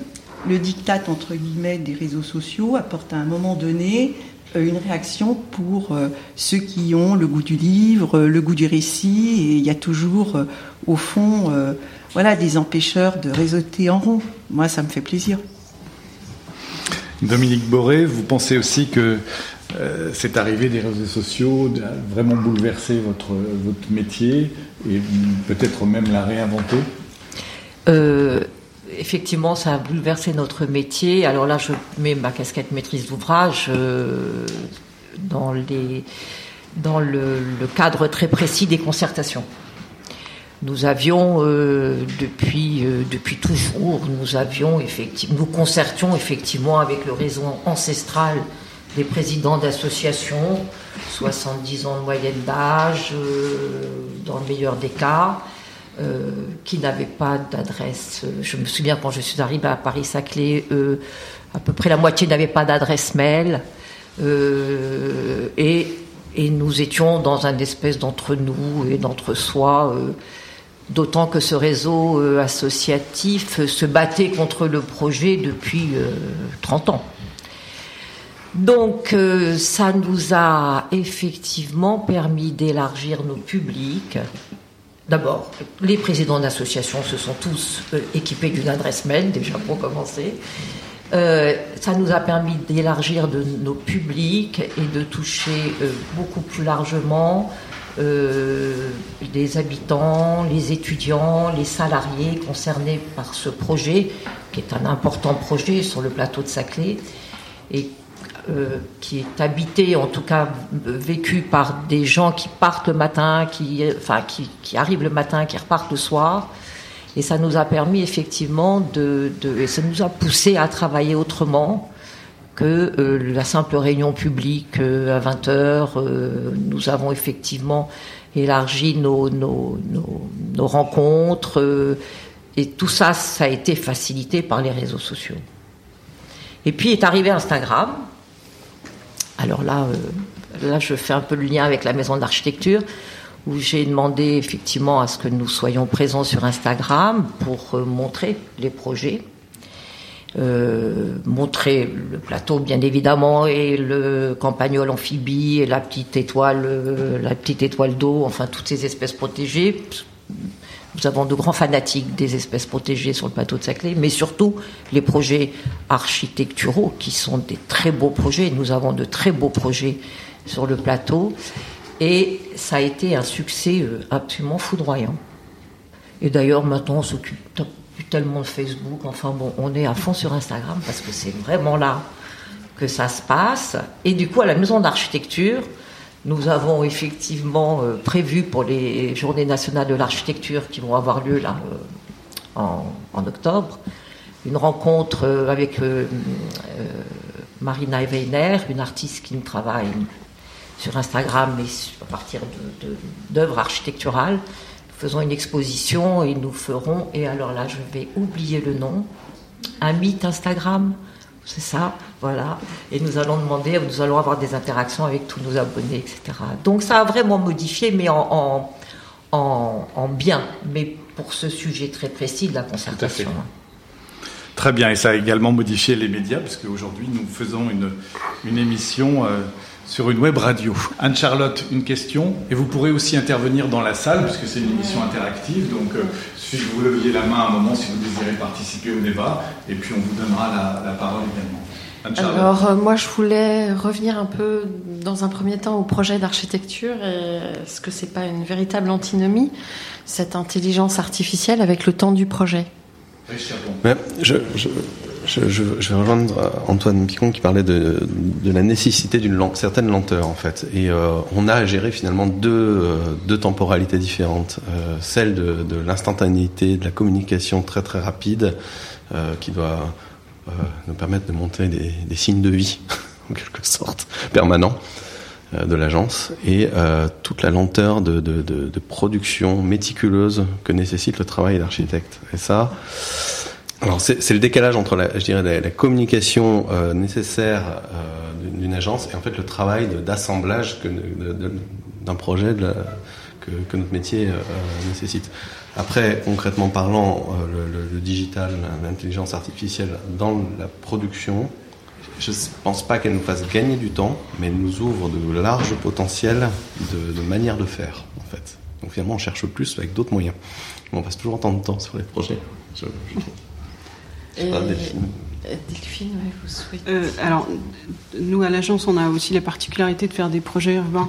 le 0.48 0.58
diktat 0.58 1.02
entre 1.06 1.36
guillemets 1.36 1.78
des 1.78 1.94
réseaux 1.94 2.24
sociaux 2.24 2.74
apporte 2.74 3.12
à 3.12 3.16
un 3.16 3.24
moment 3.24 3.54
donné 3.54 4.14
euh, 4.16 4.31
une 4.54 4.76
réaction 4.76 5.34
pour 5.34 5.96
ceux 6.36 6.58
qui 6.58 6.94
ont 6.94 7.14
le 7.14 7.26
goût 7.26 7.42
du 7.42 7.56
livre, 7.56 8.20
le 8.20 8.40
goût 8.40 8.54
du 8.54 8.66
récit, 8.66 9.36
et 9.38 9.56
il 9.56 9.64
y 9.64 9.70
a 9.70 9.74
toujours, 9.74 10.38
au 10.86 10.96
fond, 10.96 11.52
voilà, 12.12 12.36
des 12.36 12.56
empêcheurs 12.56 13.20
de 13.20 13.30
réseauter 13.30 13.90
en 13.90 13.98
rond. 13.98 14.20
Moi, 14.50 14.68
ça 14.68 14.82
me 14.82 14.88
fait 14.88 15.00
plaisir. 15.00 15.38
Dominique 17.22 17.68
Boré, 17.68 18.04
vous 18.04 18.22
pensez 18.22 18.58
aussi 18.58 18.88
que 18.88 19.18
euh, 19.80 20.10
cette 20.12 20.36
arrivée 20.36 20.68
des 20.68 20.80
réseaux 20.80 21.06
sociaux 21.06 21.72
a 21.82 22.14
vraiment 22.14 22.34
bouleversé 22.34 22.98
votre, 22.98 23.32
votre 23.32 23.90
métier 23.90 24.50
et 24.90 25.00
peut-être 25.46 25.86
même 25.86 26.12
la 26.12 26.24
réinventer 26.24 26.76
euh, 27.88 28.40
Effectivement, 28.98 29.54
ça 29.54 29.74
a 29.74 29.78
bouleversé 29.78 30.32
notre 30.32 30.66
métier. 30.66 31.26
Alors 31.26 31.46
là, 31.46 31.58
je 31.58 31.72
mets 31.98 32.14
ma 32.14 32.30
casquette 32.30 32.72
maîtrise 32.72 33.06
d'ouvrage 33.08 33.66
euh, 33.68 34.46
dans, 35.18 35.52
le, 35.52 36.02
cadre 37.74 38.06
très 38.06 38.28
précis 38.28 38.66
des 38.66 38.78
concertations. 38.78 39.44
Nous 40.62 40.84
avions 40.84 41.40
depuis 41.40 42.86
depuis 43.10 43.36
toujours, 43.36 44.00
nous 44.06 44.36
avions 44.36 44.78
effectivement, 44.78 45.40
nous 45.40 45.46
concertions 45.46 46.14
effectivement 46.14 46.78
avec 46.78 47.04
le 47.04 47.12
réseau 47.12 47.42
ancestral 47.66 48.38
des 48.96 49.04
présidents 49.04 49.58
d'associations, 49.58 50.64
70 51.10 51.86
ans 51.86 51.96
de 51.96 52.04
moyenne 52.04 52.42
d'âge, 52.46 53.12
euh, 53.14 53.84
dans 54.26 54.38
le 54.38 54.46
meilleur 54.46 54.76
des 54.76 54.88
cas, 54.88 55.38
euh, 56.00 56.30
qui 56.64 56.78
n'avaient 56.78 57.04
pas 57.04 57.38
d'adresse. 57.38 58.24
Je 58.40 58.56
me 58.56 58.64
souviens 58.64 58.96
quand 59.00 59.10
je 59.10 59.20
suis 59.20 59.40
arrivée 59.40 59.68
à 59.68 59.76
Paris-Saclay, 59.76 60.64
à 61.54 61.58
peu 61.58 61.72
près 61.72 61.90
la 61.90 61.96
moitié 61.96 62.26
n'avaient 62.26 62.46
pas 62.46 62.64
d'adresse 62.64 63.14
mail. 63.14 63.60
Euh, 64.20 65.48
et, 65.56 65.88
nous 66.36 66.80
étions 66.80 67.18
dans 67.18 67.46
un 67.46 67.58
espèce 67.58 67.98
d'entre-nous 67.98 68.86
et 68.90 68.96
d'entre-soi, 68.96 69.94
d'autant 70.88 71.26
que 71.26 71.40
ce 71.40 71.54
réseau 71.54 72.18
associatif 72.38 73.66
se 73.66 73.84
battait 73.84 74.30
contre 74.30 74.66
le 74.66 74.80
projet 74.80 75.36
depuis 75.36 75.90
30 76.62 76.88
ans. 76.88 77.04
Donc 78.54 79.14
euh, 79.14 79.56
ça 79.56 79.92
nous 79.92 80.34
a 80.34 80.86
effectivement 80.92 81.98
permis 81.98 82.52
d'élargir 82.52 83.24
nos 83.24 83.36
publics. 83.36 84.18
D'abord, 85.08 85.50
les 85.80 85.96
présidents 85.96 86.38
d'associations 86.38 87.02
se 87.02 87.16
sont 87.16 87.34
tous 87.40 87.82
euh, 87.92 88.00
équipés 88.14 88.50
d'une 88.50 88.68
adresse 88.68 89.04
mail, 89.04 89.32
déjà 89.32 89.58
pour 89.58 89.78
commencer. 89.78 90.34
Euh, 91.12 91.54
ça 91.80 91.94
nous 91.94 92.12
a 92.12 92.20
permis 92.20 92.54
d'élargir 92.68 93.28
nos 93.28 93.74
publics 93.74 94.60
et 94.60 94.98
de 94.98 95.02
toucher 95.02 95.74
beaucoup 96.16 96.40
plus 96.40 96.64
largement 96.64 97.52
les 97.98 99.58
habitants, 99.58 100.44
les 100.44 100.72
étudiants, 100.72 101.52
les 101.54 101.66
salariés 101.66 102.38
concernés 102.38 102.98
par 103.14 103.34
ce 103.34 103.50
projet, 103.50 104.10
qui 104.50 104.60
est 104.60 104.72
un 104.72 104.86
important 104.86 105.34
projet 105.34 105.82
sur 105.82 106.00
le 106.00 106.08
plateau 106.08 106.40
de 106.40 106.48
Saclay, 106.48 106.96
euh, 108.48 108.78
qui 109.00 109.18
est 109.20 109.40
habité, 109.40 109.96
en 109.96 110.06
tout 110.06 110.22
cas 110.22 110.48
vécu 110.72 111.42
par 111.42 111.82
des 111.88 112.04
gens 112.04 112.32
qui 112.32 112.48
partent 112.48 112.88
le 112.88 112.94
matin, 112.94 113.46
qui, 113.50 113.84
enfin, 113.96 114.22
qui, 114.26 114.50
qui, 114.62 114.76
arrivent 114.76 115.02
le 115.02 115.10
matin, 115.10 115.46
qui 115.46 115.56
repartent 115.56 115.90
le 115.90 115.96
soir. 115.96 116.48
Et 117.16 117.22
ça 117.22 117.38
nous 117.38 117.56
a 117.56 117.64
permis 117.64 118.02
effectivement 118.02 118.80
de, 118.80 119.30
de 119.40 119.58
et 119.58 119.66
ça 119.66 119.82
nous 119.82 120.02
a 120.02 120.08
poussé 120.08 120.56
à 120.56 120.66
travailler 120.68 121.14
autrement 121.14 121.90
que 122.54 122.92
euh, 122.98 123.32
la 123.32 123.44
simple 123.44 123.76
réunion 123.76 124.12
publique 124.12 124.80
euh, 124.80 125.16
à 125.16 125.18
20 125.20 125.48
heures. 125.48 126.02
nous 126.02 126.88
avons 126.88 127.12
effectivement 127.12 127.88
élargi 128.34 128.96
nos, 128.96 129.30
nos, 129.30 129.78
nos, 129.90 130.30
nos 130.56 130.66
rencontres 130.66 131.96
et 132.56 132.70
tout 132.70 132.88
ça, 132.88 133.12
ça 133.12 133.44
a 133.44 133.48
été 133.48 133.74
facilité 133.74 134.42
par 134.42 134.60
les 134.60 134.70
réseaux 134.70 134.98
sociaux. 134.98 135.36
Et 136.64 136.72
puis 136.72 136.92
est 136.92 137.04
arrivé 137.04 137.30
Instagram, 137.30 137.90
alors 139.38 139.62
là, 139.62 139.86
euh, 139.86 140.68
là, 140.68 140.78
je 140.78 140.94
fais 140.94 141.12
un 141.12 141.20
peu 141.20 141.34
le 141.34 141.44
lien 141.44 141.64
avec 141.64 141.84
la 141.84 141.92
maison 141.92 142.16
d'architecture, 142.16 142.82
où 143.46 143.58
j'ai 143.58 143.84
demandé 143.84 144.36
effectivement 144.36 145.00
à 145.00 145.06
ce 145.06 145.18
que 145.18 145.28
nous 145.28 145.48
soyons 145.48 145.86
présents 145.86 146.24
sur 146.24 146.44
Instagram 146.44 147.26
pour 147.40 147.74
euh, 147.74 147.84
montrer 147.84 148.36
les 148.58 148.70
projets. 148.70 149.22
Euh, 150.38 151.16
montrer 151.26 151.84
le 152.10 152.16
plateau 152.16 152.58
bien 152.58 152.80
évidemment 152.80 153.46
et 153.46 153.76
le 153.76 154.34
campagnol 154.34 154.88
amphibie 154.88 155.60
et 155.60 155.66
la 155.66 155.78
petite 155.78 156.16
étoile 156.16 157.20
la 157.20 157.34
petite 157.34 157.62
étoile 157.62 157.98
d'eau 157.98 158.22
enfin 158.24 158.46
toutes 158.46 158.66
ces 158.66 158.86
espèces 158.86 159.12
protégées 159.12 159.82
nous 160.94 161.06
avons 161.06 161.24
de 161.24 161.34
grands 161.34 161.52
fanatiques 161.52 162.14
des 162.14 162.34
espèces 162.34 162.66
protégées 162.66 163.12
sur 163.12 163.26
le 163.26 163.32
plateau 163.32 163.56
de 163.56 163.62
Saclay, 163.62 163.94
mais 163.96 164.10
surtout 164.10 164.56
les 164.92 165.00
projets 165.00 165.52
architecturaux 165.88 166.94
qui 166.98 167.10
sont 167.10 167.38
des 167.38 167.58
très 167.68 167.92
beaux 167.92 168.10
projets. 168.10 168.50
Nous 168.50 168.72
avons 168.72 168.92
de 168.92 169.04
très 169.04 169.32
beaux 169.32 169.48
projets 169.48 169.98
sur 170.44 170.66
le 170.66 170.76
plateau. 170.76 171.32
Et 172.00 172.40
ça 172.56 172.76
a 172.76 172.80
été 172.80 173.14
un 173.14 173.22
succès 173.22 173.80
euh, 173.80 174.00
absolument 174.10 174.58
foudroyant. 174.58 175.14
Et 176.20 176.30
d'ailleurs, 176.30 176.64
maintenant, 176.64 176.96
on 176.96 177.02
s'occupe 177.02 177.38
tellement 178.10 178.40
de 178.40 178.46
Facebook. 178.46 179.00
Enfin 179.04 179.30
bon, 179.30 179.52
on 179.56 179.74
est 179.74 179.86
à 179.86 179.94
fond 179.94 180.12
sur 180.12 180.32
Instagram 180.32 180.80
parce 180.84 181.00
que 181.00 181.12
c'est 181.12 181.34
vraiment 181.44 181.76
là 181.76 182.02
que 182.76 182.86
ça 182.86 183.08
se 183.08 183.22
passe. 183.22 183.76
Et 184.04 184.14
du 184.14 184.28
coup, 184.28 184.40
à 184.42 184.46
la 184.46 184.54
maison 184.54 184.80
d'architecture, 184.80 185.62
nous 186.24 186.48
avons 186.48 186.84
effectivement 186.84 187.82
euh, 187.82 187.96
prévu 187.96 188.42
pour 188.42 188.64
les 188.64 189.14
Journées 189.16 189.44
nationales 189.44 189.88
de 189.88 189.94
l'architecture 189.94 190.68
qui 190.68 190.80
vont 190.80 190.94
avoir 190.94 191.24
lieu 191.24 191.38
là 191.38 191.56
euh, 192.56 192.60
en, 193.14 193.26
octobre 193.26 193.78
une 194.44 194.56
rencontre 194.56 195.24
euh, 195.24 195.48
avec 195.48 195.80
Marina 197.60 198.02
Weiner, 198.02 198.58
une 198.68 198.80
artiste 198.80 199.24
qui 199.24 199.36
travaille 199.38 199.86
sur 200.78 200.96
Instagram, 200.96 201.54
mais 201.56 201.64
à 202.00 202.04
partir 202.04 202.40
d'œuvres 203.30 203.60
architecturales. 203.60 204.34
Nous 204.34 204.94
faisons 204.98 205.20
une 205.20 205.30
exposition 205.30 206.24
et 206.24 206.34
nous 206.34 206.52
ferons, 206.52 207.06
et 207.14 207.28
alors 207.28 207.52
là, 207.52 207.68
je 207.68 207.76
vais 207.92 208.08
oublier 208.16 208.60
le 208.60 208.74
nom, 208.74 209.06
un 209.80 209.92
mythe 209.92 210.24
Instagram. 210.24 210.94
C'est 211.44 211.60
ça, 211.60 211.96
voilà. 212.20 212.58
Et 212.92 213.00
nous 213.00 213.18
allons 213.18 213.36
demander, 213.36 213.80
nous 213.80 214.00
allons 214.00 214.18
avoir 214.18 214.38
des 214.38 214.54
interactions 214.54 215.04
avec 215.04 215.26
tous 215.26 215.40
nos 215.40 215.56
abonnés, 215.58 215.96
etc. 215.96 216.38
Donc 216.62 216.82
ça 216.82 217.00
a 217.00 217.04
vraiment 217.04 217.38
modifié, 217.38 217.90
mais 217.90 218.08
en, 218.08 218.70
en, 219.32 219.88
en, 219.96 220.08
bien, 220.08 220.42
mais 220.72 220.96
pour 221.16 221.32
ce 221.32 221.48
sujet 221.48 221.88
très 221.88 222.08
précis 222.08 222.48
de 222.48 222.54
la 222.54 222.62
concertation. 222.62 223.30
Très 224.54 224.72
bien, 224.72 224.90
et 224.90 224.96
ça 224.96 225.10
a 225.10 225.14
également 225.14 225.50
modifié 225.50 225.96
les 225.96 226.08
médias, 226.08 226.38
parce 226.38 226.56
qu'aujourd'hui 226.56 227.08
nous 227.12 227.26
faisons 227.26 227.70
une, 227.70 227.90
une 228.44 228.58
émission 228.58 229.24
euh, 229.24 229.40
sur 229.86 230.10
une 230.10 230.18
web 230.18 230.38
radio. 230.38 230.74
Anne-Charlotte, 230.98 231.64
une 231.72 231.82
question, 231.82 232.34
et 232.50 232.54
vous 232.54 232.66
pourrez 232.66 232.90
aussi 232.90 233.16
intervenir 233.16 233.68
dans 233.68 233.80
la 233.80 233.94
salle, 233.94 234.24
puisque 234.26 234.46
c'est 234.46 234.60
une 234.60 234.70
émission 234.70 235.02
interactive, 235.02 235.70
donc 235.70 235.94
euh, 235.96 236.04
que 236.56 236.74
vous 236.74 236.80
leviez 236.82 237.12
la 237.12 237.26
main 237.26 237.36
à 237.36 237.46
un 237.48 237.50
moment 237.50 237.74
si 237.74 237.92
vous 237.92 237.98
désirez 237.98 238.36
participer 238.38 238.92
au 238.92 239.00
débat, 239.00 239.42
et 239.68 239.74
puis 239.74 239.94
on 239.96 240.00
vous 240.00 240.14
donnera 240.14 240.48
la, 240.48 240.90
la 240.90 240.96
parole 240.96 241.22
également. 241.34 241.58
Alors 242.16 242.66
euh, 242.66 242.74
moi 242.74 242.96
je 242.96 243.06
voulais 243.06 243.72
revenir 243.72 244.18
un 244.18 244.24
peu 244.24 244.64
dans 245.02 245.22
un 245.22 245.28
premier 245.28 245.58
temps 245.58 245.78
au 245.78 245.84
projet 245.84 246.18
d'architecture 246.18 246.96
et 246.96 247.62
est-ce 247.62 247.80
que 247.80 247.92
c'est 247.92 248.12
pas 248.12 248.24
une 248.24 248.42
véritable 248.42 248.90
antinomie 248.90 249.52
cette 250.04 250.36
intelligence 250.36 250.98
artificielle 250.98 251.60
avec 251.60 251.86
le 251.86 251.92
temps 251.92 252.12
du 252.12 252.26
projet. 252.26 252.66
Je, 254.20 254.34
je, 254.56 254.68
je, 255.26 255.48
je, 255.48 255.62
vais 255.62 255.94
rejoindre 255.94 256.52
Antoine 256.68 257.06
Picon 257.06 257.30
qui 257.30 257.40
parlait 257.40 257.62
de, 257.62 258.00
de 258.42 258.52
la 258.52 258.62
nécessité 258.62 259.18
d'une 259.18 259.38
certaine 259.54 259.88
lenteur 259.88 260.26
en 260.26 260.34
fait. 260.34 260.66
Et 260.74 260.90
euh, 260.90 261.18
on 261.34 261.48
a 261.48 261.54
à 261.54 261.64
gérer 261.64 261.92
finalement 261.92 262.26
deux, 262.26 262.50
euh, 262.50 262.96
deux 263.26 263.38
temporalités 263.38 263.98
différentes. 263.98 264.58
Euh, 264.68 264.96
celle 265.00 265.34
de, 265.34 265.62
de 265.62 265.76
l'instantanéité, 265.76 266.76
de 266.76 266.84
la 266.84 266.90
communication 266.90 267.62
très 267.62 267.82
très 267.82 268.00
rapide 268.00 268.56
euh, 269.14 269.34
qui 269.40 269.50
doit 269.50 269.94
euh, 270.48 270.52
nous 270.88 270.94
permettre 270.94 271.26
de 271.26 271.32
montrer 271.32 271.68
des, 271.68 271.92
des 272.06 272.16
signes 272.16 272.40
de 272.40 272.48
vie 272.48 272.80
en 273.30 273.34
quelque 273.34 273.66
sorte 273.66 274.06
permanents 274.32 274.78
de 275.52 275.74
l'agence 275.74 276.32
et 276.46 276.70
euh, 276.72 277.08
toute 277.22 277.42
la 277.42 277.50
lenteur 277.50 278.00
de, 278.00 278.20
de, 278.20 278.80
production 278.80 279.62
méticuleuse 279.62 280.46
que 280.64 280.72
nécessite 280.72 281.18
le 281.18 281.26
travail 281.26 281.58
d'architecte. 281.58 282.20
Et 282.32 282.38
ça, 282.38 282.72
alors 283.82 284.00
c'est 284.00 284.30
le 284.30 284.38
décalage 284.38 284.76
entre 284.76 284.94
la, 284.94 285.18
je 285.18 285.24
dirais, 285.24 285.60
la, 285.60 285.70
communication 285.70 286.66
euh, 286.70 286.94
nécessaire 286.94 287.82
euh, 287.92 288.50
d'une 288.56 288.74
agence 288.74 289.08
et 289.12 289.16
en 289.16 289.20
fait 289.20 289.36
le 289.36 289.44
travail 289.44 289.88
d'assemblage 290.06 290.78
d'un 290.80 292.14
projet 292.14 292.54
que, 293.40 293.76
notre 293.76 293.92
métier 293.92 294.28
euh, 294.28 294.38
nécessite. 294.88 295.30
Après, 295.76 296.22
concrètement 296.24 296.68
parlant, 296.68 297.28
le, 297.50 297.98
digital, 297.98 298.52
l'intelligence 298.84 299.34
artificielle 299.34 299.98
dans 300.16 300.42
la 300.58 300.68
production, 300.68 301.48
je 302.20 302.30
ne 302.30 302.36
pense 302.62 302.86
pas 302.86 302.98
qu'elle 302.98 303.14
nous 303.14 303.22
fasse 303.22 303.48
gagner 303.48 303.76
du 303.76 303.90
temps, 303.90 304.16
mais 304.38 304.48
elle 304.48 304.56
nous 304.56 304.80
ouvre 304.80 305.08
de 305.08 305.40
larges 305.40 305.74
potentiels 305.76 306.48
de, 306.92 307.12
de 307.12 307.26
manière 307.26 307.56
de 307.56 307.64
faire, 307.64 308.04
en 308.20 308.24
fait. 308.24 308.58
Donc 308.82 308.92
finalement, 308.92 309.14
on 309.14 309.18
cherche 309.18 309.46
plus 309.46 309.78
avec 309.78 309.94
d'autres 309.94 310.12
moyens. 310.12 310.34
On 310.92 311.00
passe 311.00 311.16
toujours 311.16 311.34
autant 311.34 311.52
de 311.54 311.62
temps 311.62 311.78
sur 311.78 311.96
les 311.96 312.04
projets. 312.04 312.38
Je, 312.76 312.84
je... 313.14 313.20
Et... 314.38 314.50
Delphine. 314.50 315.08
Delphine, 315.68 316.08
vous 316.42 316.48
souhaitez. 316.48 316.90
Euh, 316.90 317.08
alors, 317.20 317.48
nous 318.18 318.42
à 318.42 318.50
l'agence, 318.50 318.86
on 318.86 318.96
a 318.96 319.08
aussi 319.08 319.34
la 319.34 319.40
particularité 319.40 320.06
de 320.06 320.12
faire 320.12 320.30
des 320.30 320.40
projets 320.40 320.74
urbains 320.74 321.08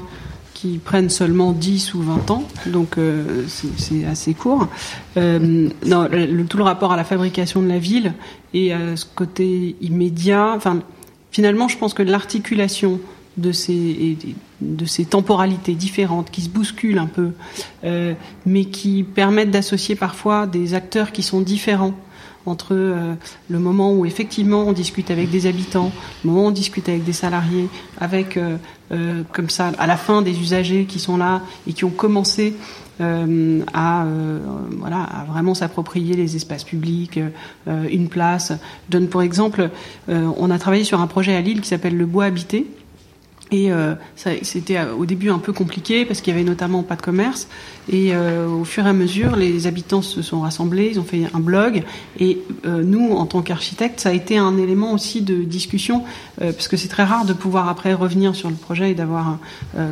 qui 0.53 0.77
prennent 0.77 1.09
seulement 1.09 1.51
10 1.51 1.93
ou 1.93 2.01
20 2.01 2.31
ans, 2.31 2.43
donc 2.67 2.97
euh, 2.97 3.45
c'est 3.77 4.05
assez 4.05 4.33
court. 4.33 4.67
Euh, 5.17 5.69
non, 5.85 6.07
le, 6.09 6.43
tout 6.45 6.57
le 6.57 6.63
rapport 6.63 6.93
à 6.93 6.97
la 6.97 7.03
fabrication 7.03 7.61
de 7.61 7.67
la 7.67 7.79
ville 7.79 8.13
et 8.53 8.71
à 8.71 8.95
ce 8.95 9.05
côté 9.05 9.75
immédiat, 9.81 10.53
enfin, 10.55 10.79
finalement, 11.31 11.67
je 11.67 11.77
pense 11.77 11.93
que 11.93 12.03
l'articulation 12.03 13.01
de 13.37 13.51
ces, 13.51 14.17
de 14.61 14.85
ces 14.85 15.05
temporalités 15.05 15.73
différentes 15.73 16.29
qui 16.29 16.41
se 16.41 16.49
bousculent 16.49 16.99
un 16.99 17.07
peu, 17.07 17.31
euh, 17.83 18.13
mais 18.45 18.65
qui 18.65 19.03
permettent 19.03 19.51
d'associer 19.51 19.95
parfois 19.95 20.45
des 20.45 20.73
acteurs 20.75 21.11
qui 21.11 21.23
sont 21.23 21.41
différents 21.41 21.95
entre 22.45 22.73
euh, 22.73 23.13
le 23.49 23.59
moment 23.59 23.93
où 23.93 24.05
effectivement 24.05 24.63
on 24.63 24.73
discute 24.73 25.11
avec 25.11 25.29
des 25.29 25.47
habitants, 25.47 25.91
le 26.23 26.29
moment 26.29 26.45
où 26.45 26.47
on 26.47 26.51
discute 26.51 26.89
avec 26.89 27.03
des 27.03 27.13
salariés, 27.13 27.69
avec 27.99 28.37
euh, 28.37 28.57
euh, 28.91 29.23
comme 29.31 29.49
ça 29.49 29.71
à 29.77 29.87
la 29.87 29.97
fin 29.97 30.21
des 30.21 30.39
usagers 30.39 30.85
qui 30.85 30.99
sont 30.99 31.17
là 31.17 31.41
et 31.67 31.73
qui 31.73 31.85
ont 31.85 31.89
commencé 31.89 32.55
à 32.99 34.05
voilà 34.77 35.01
à 35.01 35.25
vraiment 35.25 35.55
s'approprier 35.55 36.15
les 36.15 36.35
espaces 36.35 36.63
publics, 36.63 37.19
une 37.67 38.07
place. 38.07 38.53
Je 38.87 38.91
donne 38.91 39.07
pour 39.07 39.23
exemple, 39.23 39.71
on 40.07 40.51
a 40.51 40.59
travaillé 40.59 40.83
sur 40.83 41.01
un 41.01 41.07
projet 41.07 41.35
à 41.35 41.41
Lille 41.41 41.59
qui 41.59 41.67
s'appelle 41.67 41.97
le 41.97 42.05
bois 42.05 42.25
habité 42.25 42.67
et 43.53 43.71
euh, 43.71 43.93
c'était 44.41 44.77
euh, 44.77 44.95
au 44.95 45.05
début 45.05 45.29
un 45.29 45.37
peu 45.37 45.53
compliqué 45.53 46.05
parce 46.05 46.21
qu'il 46.21 46.33
y 46.33 46.35
avait 46.35 46.43
notamment 46.43 46.81
pas 46.81 46.95
de 46.95 47.03
commerce. 47.03 47.47
Et 47.87 48.15
euh, 48.15 48.47
au 48.47 48.63
fur 48.65 48.87
et 48.87 48.89
à 48.89 48.93
mesure, 48.93 49.35
les 49.35 49.67
habitants 49.67 50.01
se 50.01 50.23
sont 50.23 50.41
rassemblés, 50.41 50.89
ils 50.91 50.99
ont 50.99 51.03
fait 51.03 51.25
un 51.35 51.39
blog. 51.39 51.83
Et 52.19 52.39
nous, 52.65 53.11
en 53.11 53.25
tant 53.25 53.41
qu'architectes, 53.41 53.99
ça 53.99 54.09
a 54.09 54.13
été 54.13 54.37
un 54.37 54.57
élément 54.57 54.93
aussi 54.93 55.21
de 55.21 55.43
discussion 55.43 56.03
parce 56.39 56.67
que 56.67 56.77
c'est 56.77 56.87
très 56.87 57.03
rare 57.03 57.25
de 57.25 57.33
pouvoir 57.33 57.67
après 57.67 57.93
revenir 57.93 58.35
sur 58.35 58.49
le 58.49 58.55
projet 58.55 58.91
et 58.91 58.93
d'avoir 58.93 59.37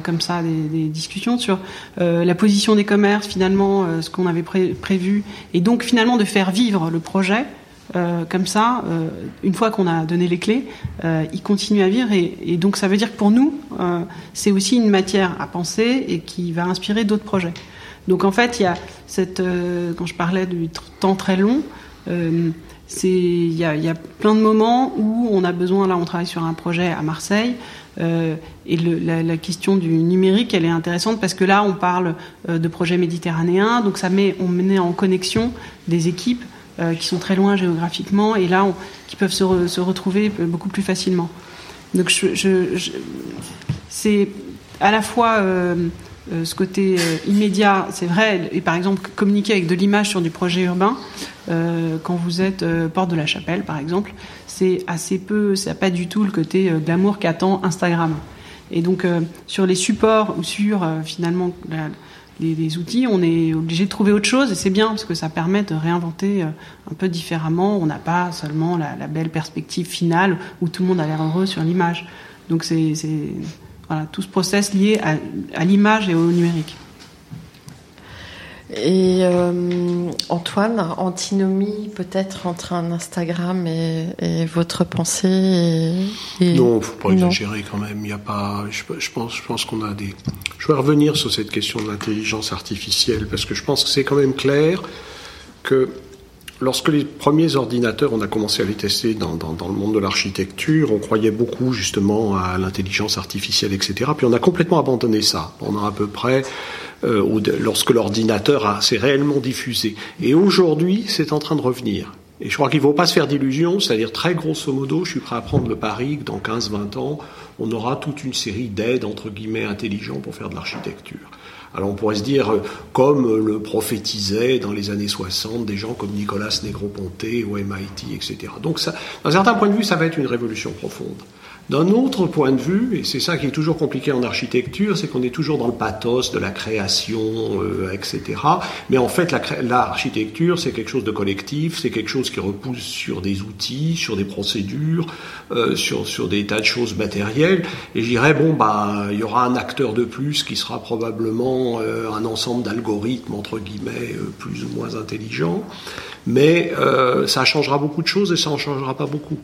comme 0.03 0.21
ça 0.21 0.41
des, 0.41 0.87
discussions 0.87 1.37
sur 1.37 1.59
la 1.97 2.35
position 2.35 2.75
des 2.75 2.85
commerces, 2.85 3.27
finalement, 3.27 3.85
ce 4.01 4.09
qu'on 4.09 4.25
avait 4.25 4.43
pré 4.43 4.69
prévu, 4.69 5.23
et 5.53 5.59
donc 5.59 5.83
finalement 5.83 6.17
de 6.17 6.23
faire 6.23 6.51
vivre 6.51 6.89
le 6.89 6.99
projet. 6.99 7.45
Euh, 7.95 8.23
comme 8.25 8.47
ça, 8.47 8.83
euh, 8.85 9.09
une 9.43 9.53
fois 9.53 9.69
qu'on 9.69 9.87
a 9.87 10.05
donné 10.05 10.27
les 10.27 10.37
clés, 10.37 10.65
euh, 11.03 11.25
il 11.33 11.41
continue 11.41 11.81
à 11.81 11.89
vivre. 11.89 12.11
Et, 12.11 12.57
donc 12.57 12.77
ça 12.77 12.87
veut 12.87 12.97
dire 12.97 13.11
que 13.11 13.17
pour 13.17 13.31
nous, 13.31 13.59
euh, 13.79 14.01
c'est 14.33 14.51
aussi 14.51 14.77
une 14.77 14.89
matière 14.89 15.35
à 15.39 15.47
penser 15.47 16.05
et 16.07 16.19
qui 16.19 16.51
va 16.51 16.65
inspirer 16.65 17.03
d'autres 17.03 17.23
projets. 17.23 17.53
Donc 18.07 18.23
en 18.23 18.31
fait, 18.31 18.59
il 18.59 18.63
y 18.63 18.65
a 18.65 18.75
cette, 19.07 19.41
quand 19.97 20.05
je 20.05 20.15
parlais 20.15 20.45
du 20.45 20.69
temps 20.99 21.15
très 21.15 21.35
long, 21.35 21.61
il 22.07 22.53
y, 23.53 23.63
a, 23.63 23.93
plein 24.19 24.35
de 24.35 24.41
moments 24.41 24.93
où 24.97 25.29
on 25.31 25.43
a 25.43 25.51
besoin, 25.51 25.87
là 25.87 25.95
on 25.97 26.05
travaille 26.05 26.25
sur 26.25 26.43
un 26.43 26.53
projet 26.53 26.87
à 26.87 27.03
Marseille, 27.03 27.55
et 27.99 28.77
la, 28.77 29.37
question 29.37 29.75
du 29.75 29.89
numérique, 29.89 30.55
elle 30.55 30.65
est 30.65 30.69
intéressante 30.69 31.21
parce 31.21 31.35
que 31.35 31.45
là, 31.45 31.63
on 31.63 31.73
parle 31.73 32.15
de 32.49 32.67
projets 32.67 32.97
méditerranéens, 32.97 33.81
donc 33.81 33.99
ça 33.99 34.09
met, 34.09 34.35
on 34.39 34.47
met 34.47 34.79
en 34.79 34.93
connexion 34.93 35.51
des 35.87 36.07
équipes 36.07 36.43
euh, 36.79 36.93
qui 36.95 37.05
sont 37.05 37.17
très 37.17 37.35
loin 37.35 37.57
géographiquement 37.57 38.37
et 38.37 38.47
là 38.47 38.65
qui 39.07 39.17
peuvent 39.17 39.33
se, 39.33 39.67
se, 39.67 39.81
retrouver 39.81 40.29
beaucoup 40.29 40.69
plus 40.69 40.81
facilement. 40.81 41.29
Donc 41.93 42.09
c'est 43.89 44.29
à 44.79 44.91
la 44.91 45.01
fois 45.01 45.39
euh, 45.39 45.89
euh, 46.31 46.45
ce 46.45 46.55
côté 46.55 46.95
immédiat, 47.27 47.89
c'est 47.91 48.05
vrai, 48.05 48.49
et 48.53 48.61
par 48.61 48.75
exemple 48.75 49.09
communiquer 49.17 49.51
avec 49.51 49.67
de 49.67 49.75
l'image 49.75 50.07
sur 50.07 50.21
du 50.21 50.29
projet 50.29 50.61
urbain, 50.61 50.95
quand 52.03 52.15
vous 52.15 52.41
êtes 52.41 52.63
porte 52.93 53.11
de 53.11 53.17
la 53.17 53.25
Chapelle 53.25 53.63
par 53.63 53.77
exemple, 53.77 54.13
c'est 54.47 54.85
assez 54.87 55.19
peu, 55.19 55.57
ça 55.57 55.75
pas 55.75 55.89
du 55.89 56.07
tout 56.07 56.23
le 56.23 56.31
côté 56.31 56.71
glamour 56.85 57.19
qu'attend 57.19 57.59
Instagram. 57.65 58.15
Et 58.71 58.81
donc 58.81 59.05
sur 59.45 59.65
les 59.65 59.75
supports 59.75 60.35
ou 60.37 60.43
sur 60.43 60.87
finalement 61.03 61.51
les, 62.41 62.77
outils, 62.77 63.07
on 63.09 63.21
est 63.21 63.53
obligé 63.53 63.85
de 63.85 63.89
trouver 63.89 64.11
autre 64.11 64.27
chose 64.27 64.51
et 64.51 64.55
c'est 64.55 64.69
bien 64.69 64.87
parce 64.87 65.05
que 65.05 65.13
ça 65.13 65.29
permet 65.29 65.63
de 65.63 65.75
réinventer 65.75 66.41
un 66.41 66.93
peu 66.97 67.07
différemment. 67.07 67.77
On 67.77 67.85
n'a 67.85 67.99
pas 67.99 68.31
seulement 68.31 68.77
la, 68.77 69.07
belle 69.07 69.29
perspective 69.29 69.87
finale 69.87 70.37
où 70.61 70.67
tout 70.67 70.81
le 70.81 70.89
monde 70.89 70.99
a 70.99 71.05
l'air 71.05 71.21
heureux 71.21 71.45
sur 71.45 71.61
l'image. 71.61 72.07
Donc 72.49 72.63
c'est 72.63 72.93
tout 74.11 74.21
ce 74.21 74.27
process 74.27 74.73
lié 74.73 74.99
à 75.53 75.65
l'image 75.65 76.09
et 76.09 76.15
au 76.15 76.31
numérique. 76.31 76.75
Et 78.75 79.19
euh, 79.23 80.09
Antoine, 80.29 80.79
antinomie 80.97 81.89
peut-être 81.93 82.47
entre 82.47 82.71
un 82.71 82.91
Instagram 82.91 83.67
et, 83.67 84.07
et 84.19 84.45
votre 84.45 84.85
pensée 84.85 86.07
et, 86.39 86.45
et... 86.45 86.53
Non, 86.53 86.79
faut 86.79 86.95
pas 86.95 87.09
non. 87.09 87.15
exagérer 87.15 87.65
quand 87.69 87.77
même. 87.77 87.99
Il 88.05 88.09
y 88.09 88.13
a 88.13 88.17
pas. 88.17 88.65
Je, 88.69 88.83
je 88.97 89.11
pense, 89.11 89.35
je 89.35 89.43
pense 89.43 89.65
qu'on 89.65 89.83
a 89.83 89.93
des. 89.93 90.15
Je 90.57 90.67
vais 90.67 90.73
revenir 90.73 91.17
sur 91.17 91.31
cette 91.31 91.49
question 91.49 91.81
de 91.81 91.87
l'intelligence 91.89 92.53
artificielle 92.53 93.27
parce 93.27 93.45
que 93.45 93.55
je 93.55 93.63
pense 93.63 93.83
que 93.83 93.89
c'est 93.89 94.05
quand 94.05 94.15
même 94.15 94.33
clair 94.33 94.81
que 95.63 95.89
lorsque 96.61 96.87
les 96.87 97.03
premiers 97.03 97.55
ordinateurs, 97.55 98.13
on 98.13 98.21
a 98.21 98.27
commencé 98.27 98.61
à 98.61 98.65
les 98.65 98.73
tester 98.73 99.15
dans, 99.15 99.35
dans, 99.35 99.53
dans 99.53 99.67
le 99.67 99.73
monde 99.73 99.95
de 99.95 99.99
l'architecture, 99.99 100.93
on 100.93 100.99
croyait 100.99 101.31
beaucoup 101.31 101.73
justement 101.73 102.37
à 102.37 102.57
l'intelligence 102.57 103.17
artificielle, 103.17 103.73
etc. 103.73 104.11
Puis 104.15 104.25
on 104.25 104.33
a 104.33 104.39
complètement 104.39 104.79
abandonné 104.79 105.21
ça 105.21 105.53
pendant 105.59 105.83
à 105.83 105.91
peu 105.91 106.07
près 106.07 106.43
euh, 107.03 107.41
lorsque 107.59 107.89
l'ordinateur 107.89 108.81
s'est 108.83 108.97
réellement 108.97 109.39
diffusé. 109.39 109.95
Et 110.21 110.33
aujourd'hui, 110.33 111.05
c'est 111.07 111.33
en 111.33 111.39
train 111.39 111.55
de 111.55 111.61
revenir. 111.61 112.13
Et 112.41 112.49
je 112.49 112.55
crois 112.55 112.69
qu'il 112.69 112.79
ne 112.79 112.83
faut 112.83 112.93
pas 112.93 113.05
se 113.05 113.13
faire 113.13 113.27
d'illusions, 113.27 113.79
c'est-à-dire 113.79 114.11
très 114.11 114.33
grosso 114.33 114.73
modo, 114.73 115.05
je 115.05 115.11
suis 115.11 115.19
prêt 115.19 115.35
à 115.35 115.41
prendre 115.41 115.69
le 115.69 115.75
pari 115.75 116.17
que 116.17 116.23
dans 116.23 116.39
15-20 116.39 116.97
ans, 116.97 117.19
on 117.59 117.71
aura 117.71 117.95
toute 117.97 118.23
une 118.23 118.33
série 118.33 118.67
d'aides, 118.67 119.05
entre 119.05 119.29
guillemets, 119.29 119.65
intelligents 119.65 120.19
pour 120.19 120.33
faire 120.33 120.49
de 120.49 120.55
l'architecture. 120.55 121.19
Alors 121.73 121.89
on 121.89 121.93
pourrait 121.93 122.15
se 122.15 122.23
dire, 122.23 122.51
euh, 122.51 122.63
comme 122.93 123.45
le 123.45 123.59
prophétisaient 123.59 124.59
dans 124.59 124.73
les 124.73 124.89
années 124.89 125.07
60 125.07 125.65
des 125.65 125.77
gens 125.77 125.93
comme 125.93 126.11
Nicolas 126.11 126.59
Negroponte 126.63 127.23
au 127.49 127.55
MIT, 127.57 128.13
etc. 128.13 128.53
Donc 128.61 128.79
d'un 129.23 129.31
certain 129.31 129.53
point 129.53 129.69
de 129.69 129.75
vue, 129.75 129.83
ça 129.83 129.95
va 129.95 130.05
être 130.05 130.17
une 130.17 130.27
révolution 130.27 130.71
profonde. 130.71 131.21
D'un 131.71 131.87
autre 131.87 132.27
point 132.27 132.51
de 132.51 132.59
vue, 132.59 132.99
et 132.99 133.05
c'est 133.05 133.21
ça 133.21 133.37
qui 133.37 133.45
est 133.45 133.51
toujours 133.51 133.77
compliqué 133.77 134.11
en 134.11 134.23
architecture, 134.23 134.97
c'est 134.97 135.07
qu'on 135.07 135.23
est 135.23 135.33
toujours 135.33 135.57
dans 135.57 135.67
le 135.67 135.73
pathos 135.73 136.33
de 136.33 136.37
la 136.37 136.49
création, 136.49 137.21
euh, 137.63 137.93
etc. 137.93 138.41
Mais 138.89 138.97
en 138.97 139.07
fait, 139.07 139.33
l'architecture, 139.61 140.59
c'est 140.59 140.73
quelque 140.73 140.89
chose 140.89 141.05
de 141.05 141.11
collectif, 141.11 141.79
c'est 141.79 141.89
quelque 141.89 142.09
chose 142.09 142.29
qui 142.29 142.41
repousse 142.41 142.81
sur 142.81 143.21
des 143.21 143.41
outils, 143.41 143.95
sur 143.95 144.17
des 144.17 144.25
procédures, 144.25 145.05
euh, 145.53 145.77
sur, 145.77 146.27
des 146.27 146.45
tas 146.45 146.59
de 146.59 146.65
choses 146.65 146.97
matérielles. 146.97 147.63
Et 147.95 148.01
je 148.01 148.09
dirais, 148.09 148.33
bon, 148.33 148.51
bah, 148.51 149.05
il 149.09 149.19
y 149.19 149.23
aura 149.23 149.45
un 149.45 149.55
acteur 149.55 149.93
de 149.93 150.03
plus 150.03 150.43
qui 150.43 150.57
sera 150.57 150.81
probablement 150.81 151.79
euh, 151.79 152.11
un 152.11 152.25
ensemble 152.25 152.63
d'algorithmes, 152.63 153.33
entre 153.33 153.59
guillemets, 153.59 154.17
plus 154.39 154.65
ou 154.65 154.67
moins 154.75 154.95
intelligents. 154.95 155.63
Mais 156.27 156.73
ça 157.27 157.45
changera 157.45 157.77
beaucoup 157.77 158.01
de 158.01 158.07
choses 158.07 158.33
et 158.33 158.37
ça 158.37 158.49
en 158.49 158.57
changera 158.57 158.95
pas 158.95 159.07
beaucoup. 159.07 159.37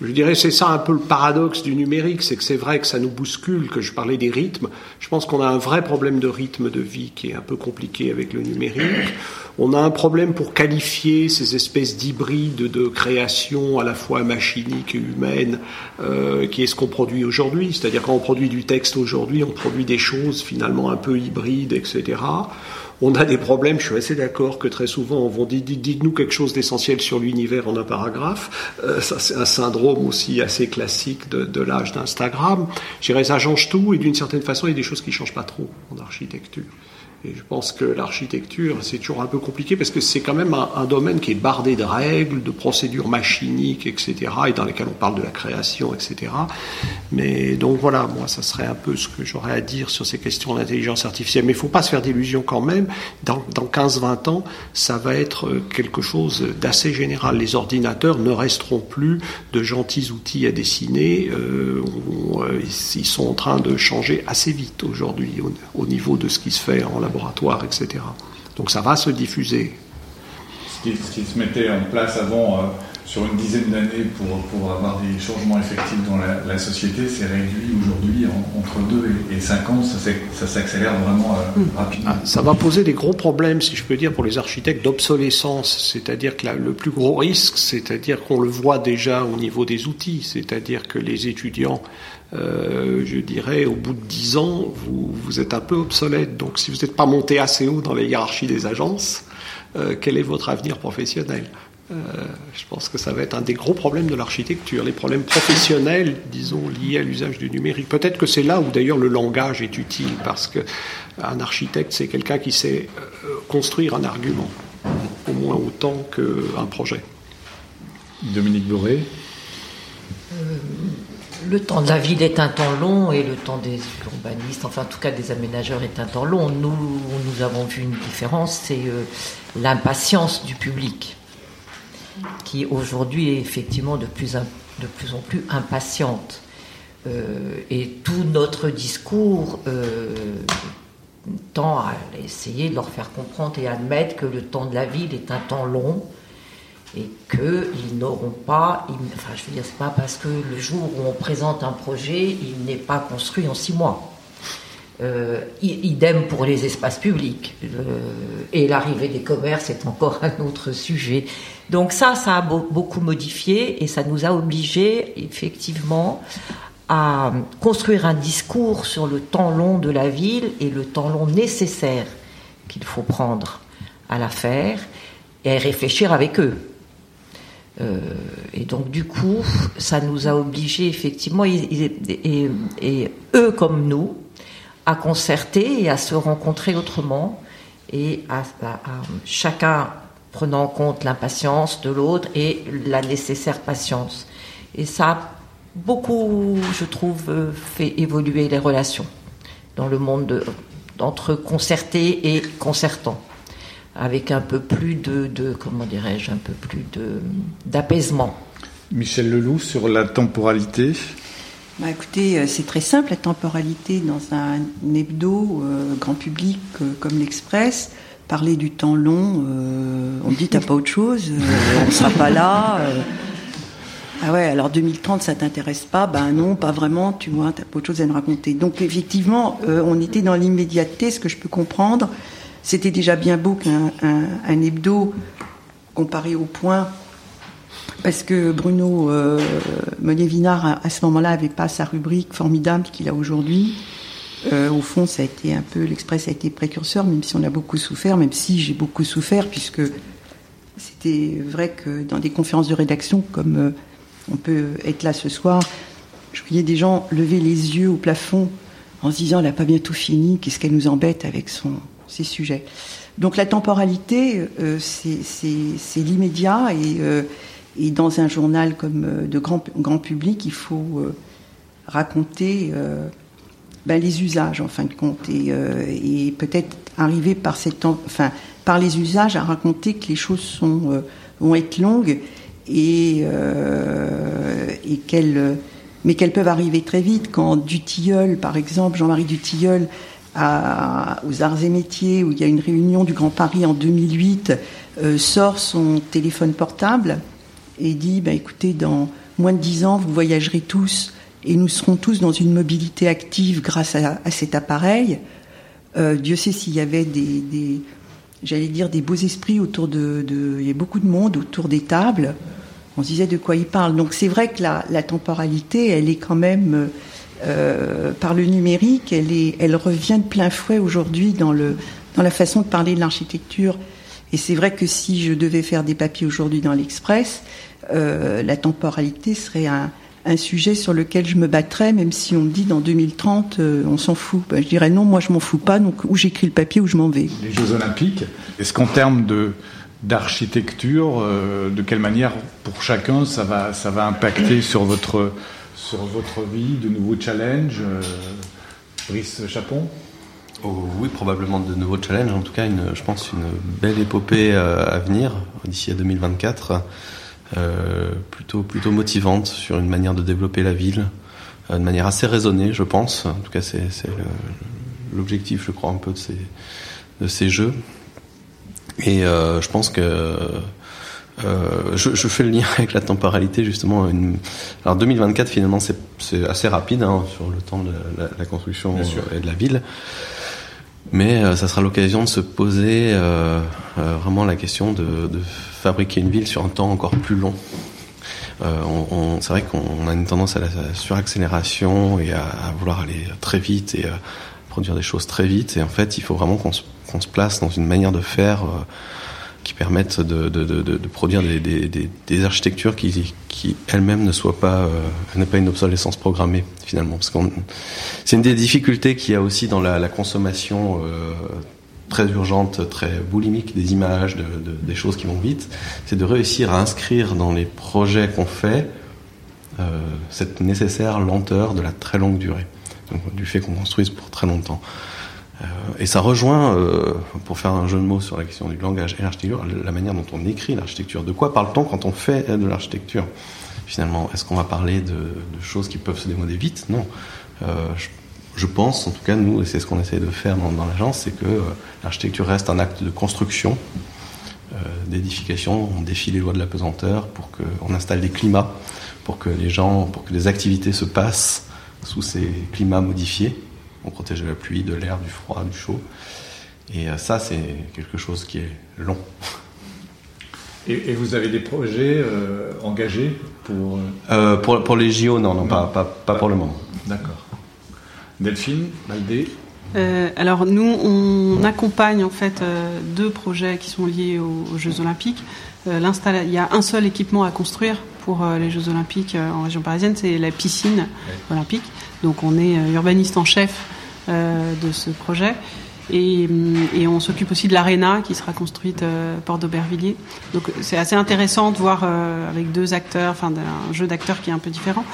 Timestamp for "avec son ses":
261.26-262.24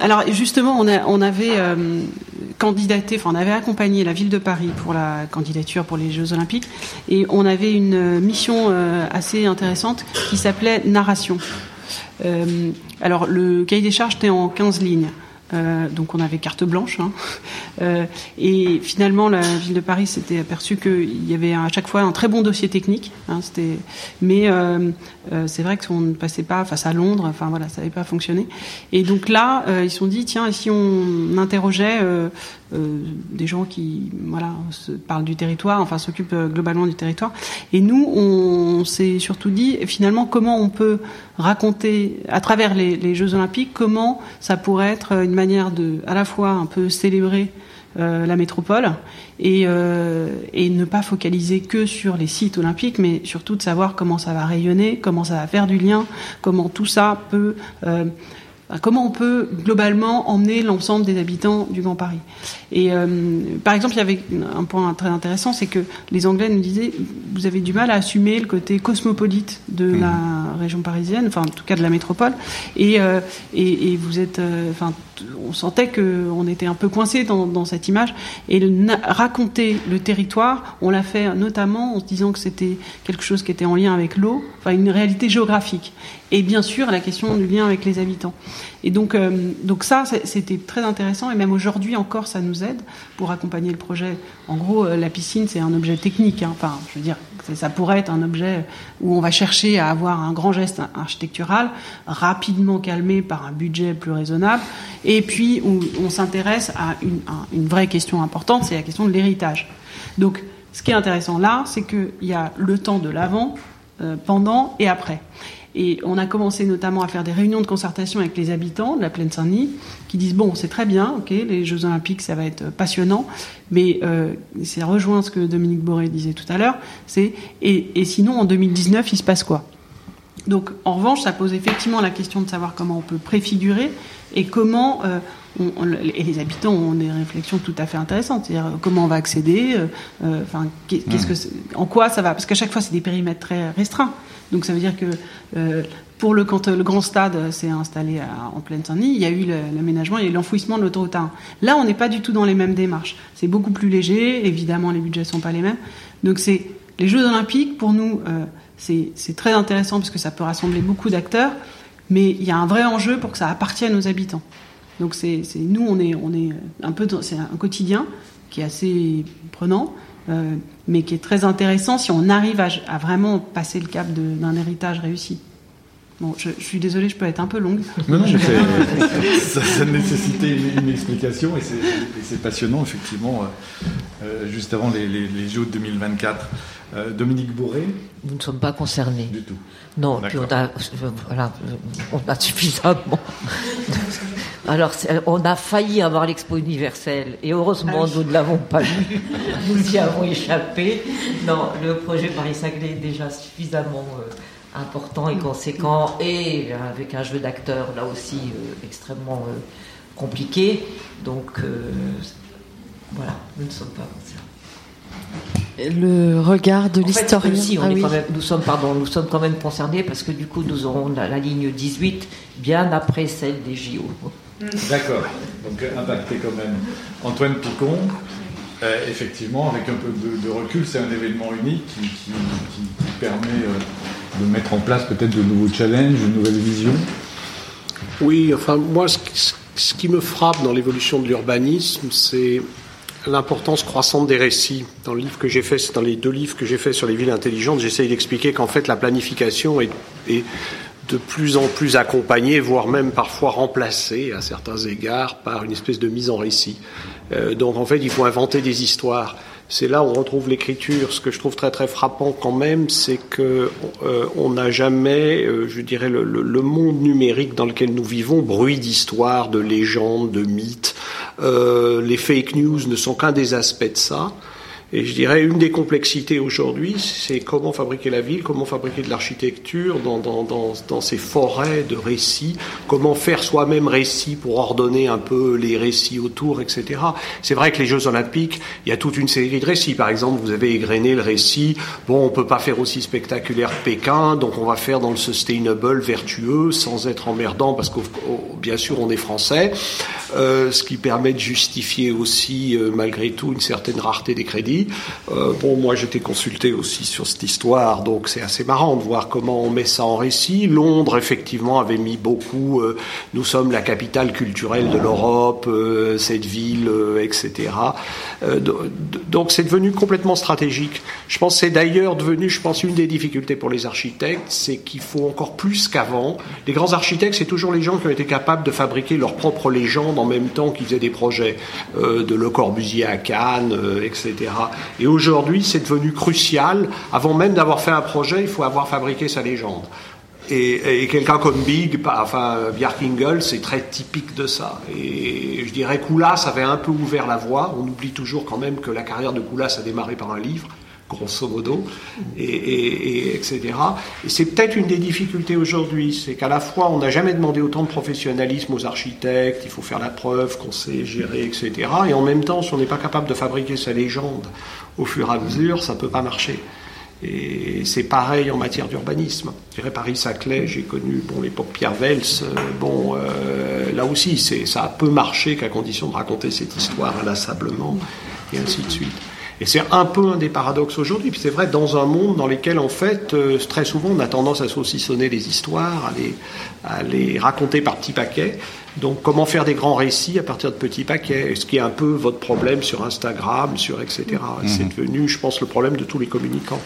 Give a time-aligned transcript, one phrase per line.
[0.00, 2.02] Alors justement, on, avait euh,
[2.58, 6.32] candidaté, enfin on avait accompagné la ville de Paris pour la candidature pour les Jeux
[6.32, 6.68] Olympiques,
[7.08, 11.38] et on avait une mission euh, assez intéressante qui s'appelait narration.
[12.24, 15.08] Euh, alors le cahier des charges était en 15 lignes.
[15.52, 16.98] Euh, donc on avait carte blanche.
[17.00, 17.12] Hein.
[17.80, 18.04] Euh,
[18.38, 22.12] et finalement, la ville de Paris s'était aperçue qu'il y avait à chaque fois un
[22.12, 23.12] très bon dossier technique.
[23.28, 23.40] Hein,
[24.20, 24.90] mais euh,
[25.32, 27.24] euh, c'est vrai qu'on ne passait pas face à Londres.
[27.28, 28.46] Enfin voilà, ça n'avait pas fonctionné.
[28.92, 32.00] Et donc là, ils se sont dit tiens, et si on interrogeait
[32.72, 34.50] des gens qui voilà
[35.06, 37.32] parlent du territoire, enfin s'occupent globalement du territoire.
[37.72, 41.00] Et nous, on s'est surtout dit finalement comment on peut
[41.38, 46.24] raconter à travers les, Jeux Olympiques comment ça pourrait être une manière de à la
[46.24, 47.50] fois un peu célébrer
[47.96, 48.92] la métropole
[49.38, 54.16] et, et ne pas focaliser que sur les sites olympiques, mais surtout de savoir comment
[54.16, 56.06] ça va rayonner, comment ça va faire du lien,
[56.40, 57.54] comment tout ça peut
[58.80, 62.18] comment on peut globalement emmener l'ensemble des habitants du Grand Paris?
[62.70, 63.06] Et euh,
[63.62, 64.20] par exemple, il y avait
[64.56, 66.92] un point très intéressant, c'est que les Anglais nous disaient,
[67.34, 70.00] vous avez du mal à assumer le côté cosmopolite de mmh.
[70.00, 70.14] la
[70.58, 72.32] région parisienne, enfin en tout cas de la métropole,
[72.76, 73.20] et, euh,
[73.52, 74.92] et, et, vous êtes, euh, enfin,
[75.46, 78.14] on sentait qu'on était un peu coincé dans, cette image,
[78.48, 83.22] et le, raconter le territoire, on l'a fait notamment en se disant que c'était quelque
[83.22, 85.92] chose qui était en lien avec l'eau, enfin une réalité géographique
[86.32, 88.32] et bien sûr la question du lien avec les habitants.
[88.84, 92.80] Et donc, euh, donc ça, c'était très intéressant, et même aujourd'hui encore, ça nous aide
[93.16, 94.16] pour accompagner le projet.
[94.48, 96.42] En gros, euh, la piscine, c'est un objet technique.
[96.42, 96.50] Hein.
[96.52, 97.16] Enfin, je veux dire,
[97.54, 98.64] ça pourrait être un objet
[99.00, 101.70] où on va chercher à avoir un grand geste architectural,
[102.06, 104.62] rapidement calmé par un budget plus raisonnable,
[105.04, 105.62] et puis
[106.02, 107.20] on s'intéresse à une,
[107.52, 109.68] une vraie question importante, c'est la question de l'héritage.
[110.18, 113.54] Donc, ce qui est intéressant là, c'est qu'il y a le temps de l'avant,
[114.02, 115.20] euh, pendant et après.
[115.74, 119.02] Et on a commencé notamment à faire des réunions de concertation avec les habitants de
[119.02, 119.70] la plaine Saint-Denis
[120.08, 123.26] qui disent bon, c'est très bien, ok, les Jeux Olympiques, ça va être passionnant,
[123.70, 128.04] mais euh, c'est rejoint ce que Dominique Boré disait tout à l'heure, c'est et, et
[128.04, 129.64] sinon en 2019, il se passe quoi?
[130.46, 133.92] Donc, en revanche, ça pose effectivement la question de savoir comment on peut préfigurer
[134.34, 135.20] et comment euh,
[136.14, 139.16] et les habitants ont des réflexions tout à fait intéressantes, c'est-à-dire euh, comment on va
[139.16, 139.76] accéder,
[140.24, 141.34] euh, enfin, qu'est-ce que,
[141.74, 144.12] en quoi ça va, parce qu'à chaque fois c'est des périmètres très restreints.
[144.50, 145.06] Donc ça veut dire que
[146.18, 148.20] pour le quand le grand stade s'est installé
[148.54, 151.30] en pleine Saint-Denis, il y a eu l'aménagement et l'enfouissement de l'autoroute 1.
[151.62, 153.16] Là, on n'est pas du tout dans les mêmes démarches.
[153.34, 154.46] C'est beaucoup plus léger.
[154.46, 155.78] Évidemment, les budgets sont pas les mêmes.
[156.22, 156.66] Donc c'est
[156.98, 158.20] les Jeux Olympiques pour nous
[159.14, 161.52] c'est très intéressant parce que ça peut rassembler beaucoup d'acteurs,
[162.10, 164.42] mais il y a un vrai enjeu pour que ça appartienne aux habitants.
[165.00, 166.50] Donc c'est nous, on est, on est
[166.82, 168.06] un peu, c'est un quotidien
[168.50, 169.94] qui est assez prenant,
[170.28, 170.56] euh,
[170.86, 175.00] mais qui est très intéressant si on arrive à, vraiment passer le cap d'un héritage
[175.00, 175.38] réussi.
[176.22, 177.80] Bon, je, suis désolé, je peux être un peu longue.
[178.06, 178.26] Non, non,
[179.40, 181.60] ça, ça, nécessitait une, explication et
[182.22, 183.86] c'est passionnant, effectivement, euh,
[184.22, 186.46] euh, juste avant les, les, les Jeux de 2024.
[186.94, 187.88] Euh, Dominique Bourré?
[188.22, 189.24] Nous ne sommes pas concernés.
[189.24, 189.56] Du tout.
[189.98, 190.70] Non, puis on a,
[191.26, 191.52] voilà,
[192.12, 193.18] on a suffisamment.
[194.68, 194.92] Alors,
[195.26, 199.20] on a failli avoir l'expo universelle et heureusement, nous ne l'avons pas eu.
[199.68, 201.02] Nous y avons échappé.
[201.46, 204.30] Non, le projet Paris-Saclay est déjà suffisamment euh,
[204.74, 209.46] important et conséquent et avec un jeu d'acteurs là aussi euh, extrêmement
[210.16, 210.84] compliqué.
[211.24, 211.60] Donc,
[213.12, 214.52] voilà, nous ne sommes pas concernés
[215.78, 217.52] le regard de l'historien.
[217.82, 221.08] Ah nous sommes, pardon, nous sommes quand même concernés parce que du coup, nous aurons
[221.08, 224.04] la, ligne 18 bien après celle des JO.
[224.60, 225.22] D'accord.
[225.64, 226.76] Donc impacté quand même.
[227.24, 227.98] Antoine Picon,
[228.82, 232.32] euh, effectivement, avec un peu de, recul, c'est un événement unique qui,
[233.20, 233.78] permet euh,
[234.40, 236.94] de mettre en place peut-être de nouveaux challenges, de nouvelles visions.
[238.20, 242.62] Oui, enfin moi, ce qui me frappe dans l'évolution de l'urbanisme, c'est
[243.26, 244.84] l'importance croissante des récits.
[245.04, 245.22] Dans les
[246.16, 249.80] deux livres que j'ai fait sur les villes intelligentes, j'essaye d'expliquer qu'en fait la planification
[249.80, 249.90] est,
[251.08, 255.98] de plus en plus accompagnée, voire même parfois remplacée à certains égards par une espèce
[255.98, 256.78] de mise en récit.
[257.32, 259.36] Euh, donc en fait, il faut inventer des histoires.
[259.68, 261.12] C'est là où on retrouve l'écriture.
[261.12, 263.70] Ce que je trouve très très frappant quand même, c'est que
[264.02, 268.78] euh, on n'a jamais, euh, je dirais, le, monde numérique dans lequel nous vivons, bruit
[268.78, 270.94] d'histoire, de légendes, de mythes,
[271.40, 274.32] euh, les fake news ne sont qu'un des aspects de ça.
[274.94, 279.08] Et je dirais une des complexités aujourd'hui, c'est comment fabriquer la ville, comment fabriquer de
[279.08, 282.56] l'architecture dans, dans, dans, dans, ces forêts de récits,
[282.88, 287.00] comment faire soi-même récit pour ordonner un peu les récits autour, etc.
[287.40, 289.94] C'est vrai que les Jeux Olympiques, il y a toute une série de récits.
[289.94, 291.74] Par exemple, vous avez égrené le récit,
[292.06, 296.00] bon, on peut pas faire aussi spectaculaire Pékin, donc on va faire dans le sustainable
[296.00, 298.00] vertueux, sans être emmerdant, parce que
[298.60, 299.72] bien sûr on est français,
[300.36, 304.81] euh, ce qui permet de justifier aussi, euh, malgré tout, une certaine rareté des crédits.
[305.30, 309.28] Euh, bon, moi j'étais consulté aussi sur cette histoire, donc c'est assez marrant de voir
[309.28, 310.66] comment on met ça en récit.
[310.66, 312.80] Londres, effectivement, avait mis beaucoup.
[312.80, 312.96] Euh,
[313.34, 317.70] nous sommes la capitale culturelle de l'Europe, euh, cette ville, etc.
[319.28, 321.02] donc c'est devenu complètement stratégique.
[321.28, 325.00] Je pense c'est d'ailleurs devenu, je pense, une des difficultés pour les architectes, c'est qu'il
[325.00, 326.36] faut encore plus qu'avant.
[326.66, 329.70] Les grands architectes, c'est toujours les gens qui ont été capables de fabriquer leur propre
[329.70, 331.56] légende en même temps qu'ils faisaient des projets,
[331.96, 334.50] de Le Corbusier à Cannes, etc.
[335.00, 336.88] Et aujourd'hui, c'est devenu crucial.
[337.12, 339.84] Avant même d'avoir fait un projet, il faut avoir fabriqué sa légende.
[340.50, 344.80] Et, quelqu'un comme Big, enfin Bjarkingel, c'est très typique de ça.
[344.94, 347.74] Et je dirais Koulas avait un peu ouvert la voie.
[347.78, 350.68] On oublie toujours quand même que la carrière de Koulas a démarré par un livre
[351.12, 351.84] grosso modo,
[352.36, 353.60] et, etc.
[354.24, 357.60] Et c'est peut-être une des difficultés aujourd'hui, c'est qu'à la fois on n'a jamais demandé
[357.60, 361.72] autant de professionnalisme aux architectes, il faut faire la preuve qu'on sait gérer, etc.
[362.08, 364.46] Et en même temps, si on n'est pas capable de fabriquer sa légende
[364.98, 366.58] au fur et à mesure, ça ne peut pas marcher.
[367.22, 369.52] Et c'est pareil en matière d'urbanisme.
[369.70, 372.20] Je dirais Paris-Saclay, j'ai connu bon, l'époque Pierre Vels.
[372.42, 377.14] Euh, bon, euh, là aussi, ça a peu marché qu'à condition de raconter cette histoire
[377.22, 377.96] inlassablement,
[378.52, 379.31] et ainsi de suite.
[379.62, 381.30] Et c'est un peu un des paradoxes aujourd'hui.
[381.30, 384.26] Puis c'est vrai, dans un monde dans lequel, en fait, euh, très souvent, on a
[384.26, 386.34] tendance à saucissonner les histoires, à les,
[386.82, 388.58] à les raconter par petits paquets.
[388.96, 391.54] Donc, comment faire des grands récits à partir de petits paquets?
[391.54, 394.24] Ce qui est un peu votre problème sur Instagram, sur etc.
[394.30, 394.68] Mhm.
[394.68, 396.82] C'est devenu, je pense, le problème de tous les communicants.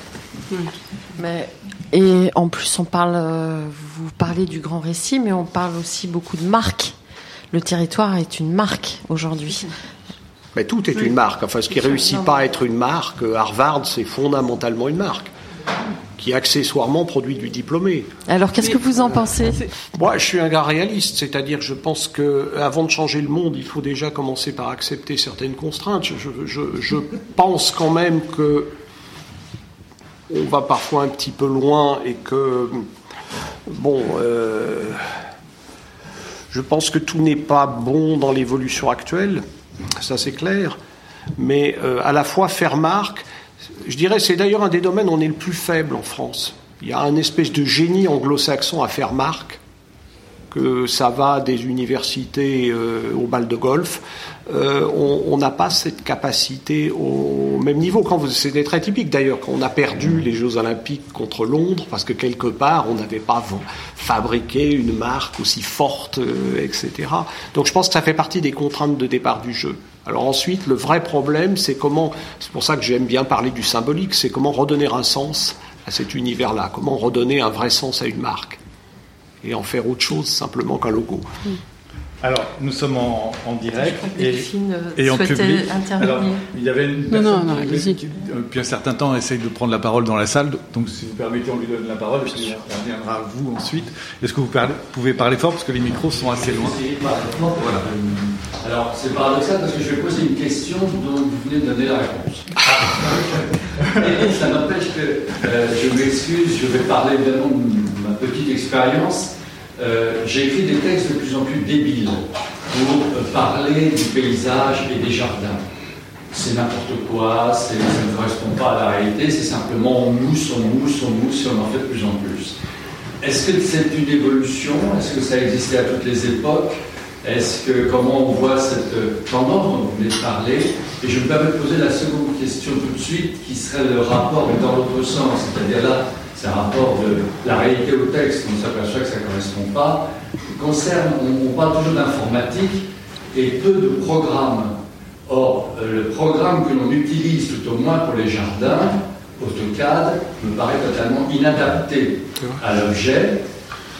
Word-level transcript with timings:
Mais 1.18 1.48
et 1.94 2.30
en 2.34 2.48
plus, 2.48 2.78
on 2.78 2.84
parle, 2.84 3.14
euh, 3.16 3.64
vous 3.96 4.10
parlez 4.18 4.44
du 4.44 4.60
grand 4.60 4.80
récit, 4.80 5.18
mais 5.18 5.32
on 5.32 5.46
parle 5.46 5.78
aussi 5.78 6.08
beaucoup 6.08 6.36
de 6.36 6.44
marques. 6.44 6.92
Le 7.52 7.62
territoire 7.62 8.18
est 8.18 8.38
une 8.38 8.52
marque 8.52 8.98
aujourd'hui. 9.08 9.66
Mais 10.56 10.64
tout 10.64 10.88
est 10.88 10.94
une 10.94 11.12
marque. 11.12 11.42
Enfin, 11.42 11.60
ce 11.60 11.68
qui 11.68 11.80
réussit 11.80 12.18
pas 12.24 12.38
à 12.38 12.44
être 12.44 12.62
une 12.62 12.76
marque, 12.76 13.22
euh, 13.22 13.34
Harvard, 13.34 13.84
c'est 13.84 14.04
fondamentalement 14.04 14.88
une 14.88 14.96
marque 14.96 15.30
qui 16.16 16.32
accessoirement 16.32 17.04
produit 17.04 17.34
du 17.34 17.50
diplômé. 17.50 18.06
Alors, 18.26 18.52
qu'est-ce 18.52 18.70
que 18.70 18.78
vous 18.78 19.00
en 19.00 19.10
pensez? 19.10 19.52
Moi, 19.98 20.16
je 20.16 20.24
suis 20.24 20.40
un 20.40 20.48
gars 20.48 20.62
réaliste, 20.62 21.18
c'est-à-dire, 21.18 21.60
je 21.60 21.74
pense 21.74 22.08
que 22.08 22.54
avant 22.56 22.84
de 22.84 22.90
changer 22.90 23.20
le 23.20 23.28
monde, 23.28 23.54
il 23.54 23.64
faut 23.64 23.82
déjà 23.82 24.10
commencer 24.10 24.52
par 24.52 24.70
accepter 24.70 25.18
certaines 25.18 25.54
contraintes. 25.54 26.04
Je, 26.04 26.96
pense 27.36 27.70
quand 27.70 27.90
même 27.90 28.22
que 28.22 28.68
on 30.34 30.44
va 30.44 30.62
parfois 30.62 31.02
un 31.02 31.08
petit 31.08 31.30
peu 31.32 31.46
loin 31.46 32.00
et 32.06 32.14
que 32.14 32.70
bon. 33.68 34.02
Euh, 34.18 34.90
je 36.50 36.62
pense 36.62 36.88
que 36.88 36.98
tout 36.98 37.18
n'est 37.18 37.36
pas 37.36 37.66
bon 37.66 38.16
dans 38.16 38.32
l'évolution 38.32 38.88
actuelle 38.88 39.42
ça 40.00 40.16
c'est 40.16 40.32
clair, 40.32 40.78
mais 41.38 41.76
euh, 41.82 42.00
à 42.04 42.12
la 42.12 42.24
fois 42.24 42.48
faire 42.48 42.76
marque, 42.76 43.24
je 43.86 43.96
dirais 43.96 44.18
c'est 44.18 44.36
d'ailleurs 44.36 44.62
un 44.62 44.68
des 44.68 44.80
domaines 44.80 45.08
où 45.08 45.12
on 45.12 45.20
est 45.20 45.28
le 45.28 45.34
plus 45.34 45.52
faible 45.52 45.94
en 45.94 46.02
France. 46.02 46.54
Il 46.82 46.88
y 46.88 46.92
a 46.92 47.00
un 47.00 47.16
espèce 47.16 47.52
de 47.52 47.64
génie 47.64 48.06
anglo-saxon 48.06 48.82
à 48.82 48.88
faire 48.88 49.12
marque, 49.12 49.58
que 50.50 50.86
ça 50.86 51.10
va 51.10 51.40
des 51.40 51.64
universités 51.64 52.70
euh, 52.70 53.12
au 53.14 53.26
bal 53.26 53.46
de 53.46 53.56
golf. 53.56 54.00
Euh, 54.54 54.88
on 54.94 55.36
n'a 55.38 55.50
pas 55.50 55.70
cette 55.70 56.04
capacité 56.04 56.90
au 56.92 57.58
même 57.62 57.78
niveau. 57.78 58.04
C'était 58.28 58.62
très 58.62 58.80
typique 58.80 59.10
d'ailleurs, 59.10 59.40
quand 59.40 59.52
on 59.52 59.62
a 59.62 59.68
perdu 59.68 60.20
les 60.20 60.32
Jeux 60.32 60.56
Olympiques 60.56 61.12
contre 61.12 61.44
Londres, 61.44 61.86
parce 61.90 62.04
que 62.04 62.12
quelque 62.12 62.46
part, 62.46 62.86
on 62.88 62.94
n'avait 62.94 63.18
pas 63.18 63.44
fabriqué 63.96 64.72
une 64.72 64.96
marque 64.96 65.40
aussi 65.40 65.62
forte, 65.62 66.18
euh, 66.18 66.62
etc. 66.62 67.08
Donc 67.54 67.66
je 67.66 67.72
pense 67.72 67.88
que 67.88 67.94
ça 67.94 68.02
fait 68.02 68.14
partie 68.14 68.40
des 68.40 68.52
contraintes 68.52 68.96
de 68.96 69.06
départ 69.06 69.42
du 69.42 69.52
jeu. 69.52 69.76
Alors 70.06 70.28
ensuite, 70.28 70.68
le 70.68 70.76
vrai 70.76 71.02
problème, 71.02 71.56
c'est 71.56 71.74
comment, 71.74 72.12
c'est 72.38 72.52
pour 72.52 72.62
ça 72.62 72.76
que 72.76 72.82
j'aime 72.82 73.06
bien 73.06 73.24
parler 73.24 73.50
du 73.50 73.64
symbolique, 73.64 74.14
c'est 74.14 74.30
comment 74.30 74.52
redonner 74.52 74.86
un 74.86 75.02
sens 75.02 75.56
à 75.86 75.90
cet 75.90 76.14
univers-là, 76.14 76.70
comment 76.72 76.96
redonner 76.96 77.40
un 77.40 77.50
vrai 77.50 77.70
sens 77.70 78.02
à 78.02 78.06
une 78.06 78.20
marque 78.20 78.60
et 79.44 79.54
en 79.54 79.62
faire 79.62 79.88
autre 79.88 80.02
chose 80.02 80.26
simplement 80.26 80.78
qu'un 80.78 80.90
logo. 80.90 81.20
Alors, 82.22 82.46
nous 82.62 82.72
sommes 82.72 82.96
en, 82.96 83.32
direct 83.60 84.02
et, 84.18 84.34
et, 84.96 85.10
en 85.10 85.18
public. 85.18 85.68
Alors, 85.90 86.20
il 86.56 86.62
y 86.62 86.70
avait 86.70 86.86
une 86.86 87.04
personne 87.04 87.66
qui, 87.94 88.08
depuis 88.34 88.60
un 88.60 88.64
certain 88.64 88.94
temps, 88.94 89.14
essaye 89.14 89.38
de 89.38 89.48
prendre 89.48 89.70
la 89.70 89.78
parole 89.78 90.04
dans 90.04 90.16
la 90.16 90.26
salle. 90.26 90.50
Donc, 90.72 90.88
si 90.88 91.04
vous 91.06 91.14
permettez, 91.14 91.50
on 91.50 91.58
lui 91.58 91.66
donne 91.66 91.86
la 91.86 91.94
parole 91.94 92.22
et 92.26 92.30
puis 92.30 92.54
on 92.54 92.80
reviendra 92.80 93.16
à 93.16 93.20
vous 93.34 93.54
ensuite. 93.54 93.84
Est-ce 94.22 94.32
que 94.32 94.40
vous 94.40 94.50
pouvez 94.92 95.12
parler 95.12 95.36
fort 95.36 95.52
parce 95.52 95.64
que 95.64 95.72
les 95.72 95.80
micros 95.80 96.10
sont 96.10 96.30
assez 96.30 96.52
loin 96.52 96.70
voilà. 97.38 97.82
Alors, 98.66 98.94
c'est 98.96 99.14
paradoxal 99.14 99.60
parce 99.60 99.72
que 99.72 99.82
je 99.82 99.90
vais 99.90 100.02
poser 100.02 100.22
une 100.22 100.34
question 100.36 100.78
dont 100.78 101.16
vous 101.16 101.38
venez 101.44 101.60
de 101.60 101.66
donner 101.66 101.86
la 101.86 101.98
réponse. 101.98 102.46
et 103.96 104.32
ça 104.32 104.48
n'empêche 104.48 104.94
que 104.94 105.46
euh, 105.46 105.68
je 105.82 105.96
m'excuse, 105.96 106.58
je 106.60 106.66
vais 106.66 106.84
parler 106.84 107.14
évidemment 107.14 107.48
de 107.48 108.08
ma 108.08 108.14
petite 108.14 108.50
expérience. 108.50 109.35
Euh, 109.78 110.22
j'écris 110.26 110.62
des 110.62 110.76
textes 110.76 111.12
de 111.12 111.18
plus 111.18 111.34
en 111.36 111.42
plus 111.42 111.60
débiles 111.60 112.08
pour 112.08 112.96
euh, 112.96 113.32
parler 113.32 113.90
du 113.90 114.04
paysage 114.04 114.88
et 114.90 115.04
des 115.04 115.12
jardins. 115.12 115.58
C'est 116.32 116.54
n'importe 116.54 117.06
quoi, 117.10 117.52
ça 117.52 117.74
ne 117.74 118.16
correspond 118.16 118.50
pas 118.56 118.70
à 118.70 118.84
la 118.84 118.90
réalité, 118.96 119.30
c'est 119.30 119.44
simplement 119.44 120.06
on 120.06 120.12
mousse, 120.12 120.50
on 120.56 120.60
mousse, 120.60 121.02
on 121.06 121.10
mousse 121.10 121.44
et 121.44 121.48
on 121.48 121.62
en 121.62 121.66
fait 121.66 121.78
de 121.78 121.92
plus 121.92 122.04
en 122.04 122.12
plus. 122.24 122.56
Est-ce 123.22 123.50
que 123.50 123.60
c'est 123.60 123.86
une 123.98 124.08
évolution? 124.08 124.72
Est-ce 124.98 125.14
que 125.14 125.20
ça 125.20 125.38
existait 125.38 125.78
à 125.78 125.84
toutes 125.84 126.06
les 126.06 126.24
époques? 126.26 126.72
Est-ce 127.26 127.66
que 127.66 127.90
comment 127.90 128.30
on 128.30 128.32
voit 128.32 128.58
cette 128.58 128.94
euh, 128.94 129.20
tendance 129.30 129.64
dont 129.64 129.76
vous 129.78 129.96
venez 129.98 130.08
de 130.08 130.22
parler? 130.22 130.58
Et 131.04 131.08
je 131.08 131.20
me 131.20 131.26
permets 131.26 131.52
de 131.52 131.56
poser 131.58 131.76
la 131.76 131.90
seconde 131.90 132.38
question 132.40 132.72
tout 132.72 132.96
de 132.96 133.02
suite, 133.02 133.46
qui 133.46 133.54
serait 133.54 133.84
le 133.84 134.00
rapport 134.00 134.48
dans 134.62 134.76
l'autre 134.76 135.06
sens, 135.06 135.40
c'est-à-dire 135.52 135.86
là, 135.86 136.06
c'est 136.46 136.52
un 136.52 136.62
rapport 136.62 136.98
de 137.02 137.48
la 137.48 137.58
réalité 137.58 137.92
au 137.92 138.06
texte, 138.06 138.46
on 138.52 138.62
s'aperçoit 138.62 139.00
que 139.00 139.06
ça 139.06 139.16
ne 139.16 139.26
correspond 139.26 139.72
pas. 139.74 140.10
Concerne, 140.60 141.12
on, 141.22 141.52
parle 141.58 141.78
toujours 141.78 141.94
d'informatique 141.94 142.84
et 143.36 143.46
peu 143.62 143.72
de 143.72 143.88
programmes. 144.04 144.76
Or, 145.28 145.74
euh, 145.82 146.04
le 146.04 146.10
programme 146.10 146.64
que 146.66 146.72
l'on 146.72 146.90
utilise 146.92 147.48
tout 147.48 147.70
au 147.70 147.78
moins 147.78 147.98
pour 147.98 148.14
les 148.14 148.28
jardins, 148.28 148.78
AutoCAD, 149.42 150.20
me 150.44 150.56
paraît 150.56 150.78
totalement 150.86 151.28
inadapté 151.30 152.22
à 152.64 152.76
l'objet. 152.76 153.42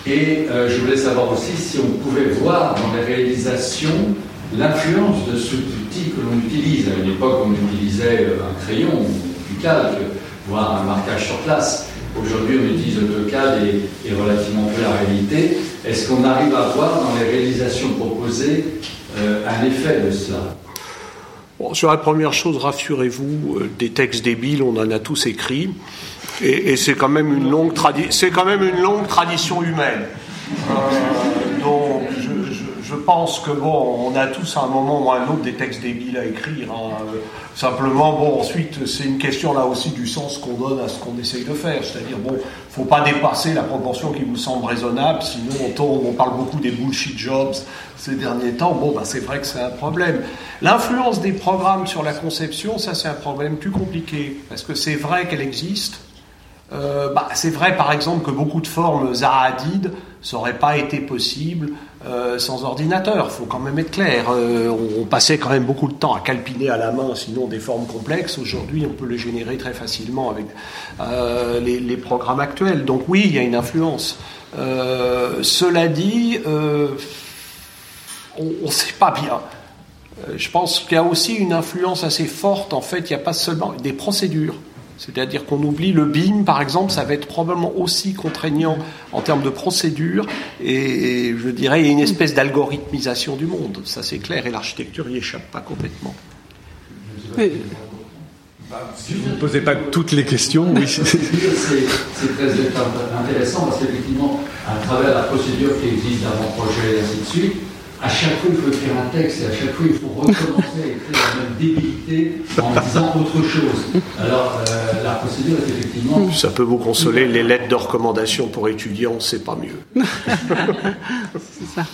Et 0.07 0.47
euh, 0.49 0.69
je 0.69 0.81
voulais 0.81 0.97
savoir 0.97 1.33
aussi 1.33 1.57
si 1.57 1.79
on 1.81 1.99
pouvait 1.99 2.27
voir 2.27 2.77
dans 2.77 2.97
les 2.97 3.05
réalisations 3.13 4.15
l'influence 4.57 5.27
de 5.33 5.37
ce 5.37 5.57
outil 5.57 6.11
que 6.11 6.21
l'on 6.21 6.39
utilise. 6.47 6.87
À 6.89 7.03
une 7.03 7.11
époque, 7.11 7.41
on 7.45 7.53
utilisait 7.53 8.27
euh, 8.29 8.39
un 8.49 8.65
crayon, 8.65 9.05
du 9.51 9.57
calque, 9.61 9.99
voire 10.49 10.83
un 10.83 10.85
marquage 10.85 11.27
sur 11.27 11.39
place. 11.39 11.89
Aujourd'hui, 12.23 12.59
on 12.63 12.75
utilise 12.75 12.99
AutoCAD 12.99 13.63
et, 13.65 14.09
et 14.09 14.15
relativement 14.15 14.67
peu 14.67 14.83
la 14.83 14.93
réalité. 14.93 15.59
Est-ce 15.85 16.09
qu'on 16.09 16.25
arrive 16.25 16.55
à 16.55 16.69
voir 16.69 17.03
dans 17.03 17.15
les 17.19 17.31
réalisations 17.31 17.91
proposées 17.91 18.65
euh, 19.17 19.47
un 19.49 19.65
effet 19.67 20.01
de 20.01 20.11
cela? 20.11 20.57
Sur 21.73 21.91
la 21.91 21.97
première 21.97 22.33
chose, 22.33 22.59
rassurez-vous, 22.59 23.59
euh, 23.59 23.71
des 23.79 23.91
textes 23.91 24.25
débiles, 24.25 24.63
on 24.63 24.77
en 24.77 24.91
a 24.91 24.99
tous 24.99 25.27
écrit. 25.27 25.71
Et, 26.43 26.77
c'est 26.77 26.95
quand 26.95 27.09
même 27.09 27.33
une 27.33 27.51
longue 27.51 27.73
quand 27.75 28.45
même 28.45 28.63
une 28.63 28.83
longue 28.83 29.07
tradition 29.07 29.63
humaine. 29.63 30.05
Euh, 30.71 31.26
pense 33.07 33.39
que 33.39 33.53
bon, 33.53 34.11
on 34.11 34.17
a 34.17 34.27
tous 34.27 34.57
à 34.57 34.63
un 34.63 34.67
moment 34.67 35.03
ou 35.03 35.11
à 35.11 35.21
un 35.21 35.29
autre 35.29 35.43
des 35.43 35.55
textes 35.55 35.81
débiles 35.81 36.19
à 36.19 36.25
écrire. 36.25 36.71
Hein. 36.73 37.05
Simplement, 37.55 38.13
bon, 38.13 38.41
ensuite, 38.41 38.87
c'est 38.87 39.05
une 39.05 39.19
question 39.19 39.55
là 39.55 39.65
aussi 39.65 39.91
du 39.91 40.07
sens 40.07 40.39
qu'on 40.39 40.55
donne 40.55 40.81
à 40.81 40.89
ce 40.89 40.99
qu'on 40.99 41.17
essaye 41.19 41.45
de 41.45 41.55
faire. 41.55 41.83
C'est-à-dire, 41.83 42.19
bon, 42.19 42.37
faut 42.71 42.85
pas 42.85 43.01
dépasser 43.01 43.55
la 43.55 43.63
proportion 43.63 44.13
qui 44.13 44.25
vous 44.25 44.37
semble 44.37 44.67
raisonnable, 44.67 45.23
sinon 45.23 45.55
on, 45.65 45.71
tombe, 45.71 46.03
on 46.05 46.13
parle 46.13 46.37
beaucoup 46.37 46.59
des 46.59 46.73
bullshit 46.73 47.17
jobs 47.17 47.55
ces 47.97 48.17
derniers 48.17 48.53
temps. 48.53 48.73
Bon, 48.73 48.93
bah, 48.93 49.03
c'est 49.05 49.21
vrai 49.21 49.41
que 49.41 49.47
c'est 49.47 49.63
un 49.63 49.71
problème. 49.71 50.23
L'influence 50.61 51.21
des 51.21 51.33
programmes 51.33 51.87
sur 51.87 52.03
la 52.03 52.13
conception, 52.13 52.77
ça, 52.77 52.95
c'est 52.95 53.09
un 53.09 53.15
problème 53.15 53.57
plus 53.57 53.71
compliqué. 53.71 54.37
Parce 54.49 54.63
que 54.63 54.75
c'est 54.75 54.97
vrai 54.97 55.29
qu'elle 55.29 55.41
existe. 55.41 56.01
Euh, 56.73 57.15
bah, 57.15 57.29
c'est 57.35 57.51
vrai, 57.51 57.77
par 57.77 57.93
exemple, 57.93 58.27
que 58.27 58.33
beaucoup 58.33 58.61
de 58.61 58.67
formes 58.67 59.13
Hadid 59.23 59.93
n'auraient 60.33 60.59
pas 60.59 60.77
été 60.77 60.99
possibles 60.99 61.71
euh, 62.07 62.39
sans 62.39 62.63
ordinateur. 62.63 63.33
Faut 63.33 63.47
quand 63.47 63.59
même 63.59 63.79
être 63.81 63.91
clair. 63.91 64.27
Euh, 64.31 64.69
on, 64.69 65.05
passait 65.07 65.39
quand 65.39 65.49
même 65.49 65.65
beaucoup 65.65 65.89
de 65.89 65.95
temps 65.95 66.15
à 66.15 66.21
calpiner 66.21 66.71
à 66.71 66.77
la 66.77 66.93
main, 66.93 67.17
sinon 67.17 67.49
des 67.49 67.59
formes 67.59 67.87
complexes. 67.87 68.39
Aujourd'hui, 68.39 68.87
on 68.87 68.93
peut 68.93 69.07
le 69.07 69.17
générer 69.17 69.57
très 69.57 69.73
facilement 69.73 70.31
avec 70.31 70.47
euh, 71.01 71.59
les, 71.59 71.97
programmes 71.97 72.39
actuels. 72.39 72.85
Donc 72.85 73.03
oui, 73.09 73.23
il 73.25 73.35
y 73.35 73.39
a 73.39 73.43
une 73.43 73.57
influence. 73.57 74.19
cela 74.55 75.89
dit, 75.89 76.39
on 76.47 76.91
ne 78.39 78.71
sait 78.71 78.95
pas 78.99 79.11
bien. 79.11 79.41
Je 80.37 80.49
pense 80.51 80.81
qu'il 80.81 80.93
y 80.93 80.99
a 80.99 81.03
aussi 81.03 81.35
une 81.35 81.53
influence 81.53 82.05
assez 82.05 82.27
forte. 82.27 82.73
En 82.73 82.83
fait, 82.83 83.11
il 83.11 83.17
n'y 83.17 83.21
a 83.21 83.25
pas 83.25 83.33
seulement 83.33 83.73
des 83.73 83.93
procédures. 83.93 84.55
C'est-à-dire 84.99 85.45
qu'on 85.45 85.63
oublie 85.63 85.93
le 85.93 86.05
BIM, 86.07 86.45
par 86.45 86.63
exemple, 86.63 86.91
ça 86.91 87.05
va 87.05 87.15
être 87.15 87.27
probablement 87.27 87.73
aussi 87.77 88.15
contraignant 88.15 88.79
en 89.13 89.21
termes 89.21 89.43
de 89.43 89.51
procédure 89.51 90.27
et, 90.63 91.35
je 91.37 91.49
dirais 91.51 91.87
une 91.87 91.99
espèce 91.99 92.35
d'algorithmisation 92.35 93.37
du 93.37 93.47
monde. 93.47 93.81
Ça 93.85 94.03
c'est 94.03 94.19
clair 94.19 94.47
et 94.47 94.51
l'architecture 94.51 95.07
n'y 95.07 95.19
échappe 95.19 95.51
pas 95.51 95.61
complètement. 95.61 96.15
Si 98.97 99.15
vous 99.15 99.31
ne 99.31 99.37
posez 99.37 99.61
pas 99.61 99.77
toutes 99.77 100.13
les 100.13 100.25
questions, 100.25 100.67
oui. 100.75 100.87
c'est 100.89 102.37
très 102.37 102.51
intéressant 102.51 103.67
parce 103.67 103.79
qu'effectivement, 103.79 104.41
à 104.67 104.77
travers 104.85 105.15
la 105.15 105.23
procédure 105.25 105.71
qui 105.81 105.89
existe 105.89 106.25
dans 106.25 106.43
mon 106.43 106.51
projet 106.53 106.97
et 106.97 107.01
ainsi 107.01 107.21
de 107.21 107.25
suite, 107.27 107.66
à 108.07 108.09
chaque 108.09 108.39
fois 108.39 108.51
il 108.51 108.57
faut 108.57 108.69
écrire 108.69 108.93
un 108.97 109.09
texte 109.09 109.43
et 109.43 109.47
à 109.47 109.53
chaque 109.53 109.75
fois 109.75 109.87
il 109.89 109.95
faut 109.95 110.09
recommencer 110.09 110.83
à 110.83 110.87
écrire 110.87 111.35
la 111.37 111.43
même 111.43 111.55
débilité 111.59 112.43
en 112.63 112.81
disant 112.81 113.13
autre 113.17 113.43
chose. 113.43 114.03
Alors 114.19 114.61
euh, 114.69 115.05
la 115.05 115.15
procédure 115.15 115.57
est 115.59 115.71
effectivement. 115.71 116.33
Ça 116.33 116.51
peut 116.51 116.63
vous 116.63 116.79
consoler, 116.79 117.27
les 117.27 117.43
lettres 117.43 117.69
de 117.69 117.75
recommandation 117.75 118.47
pour 118.49 118.69
étudiants, 118.69 119.19
c'est 119.19 119.45
pas 119.45 119.57
mieux. 119.57 120.05
c'est 121.35 121.67
ça. 121.75 121.85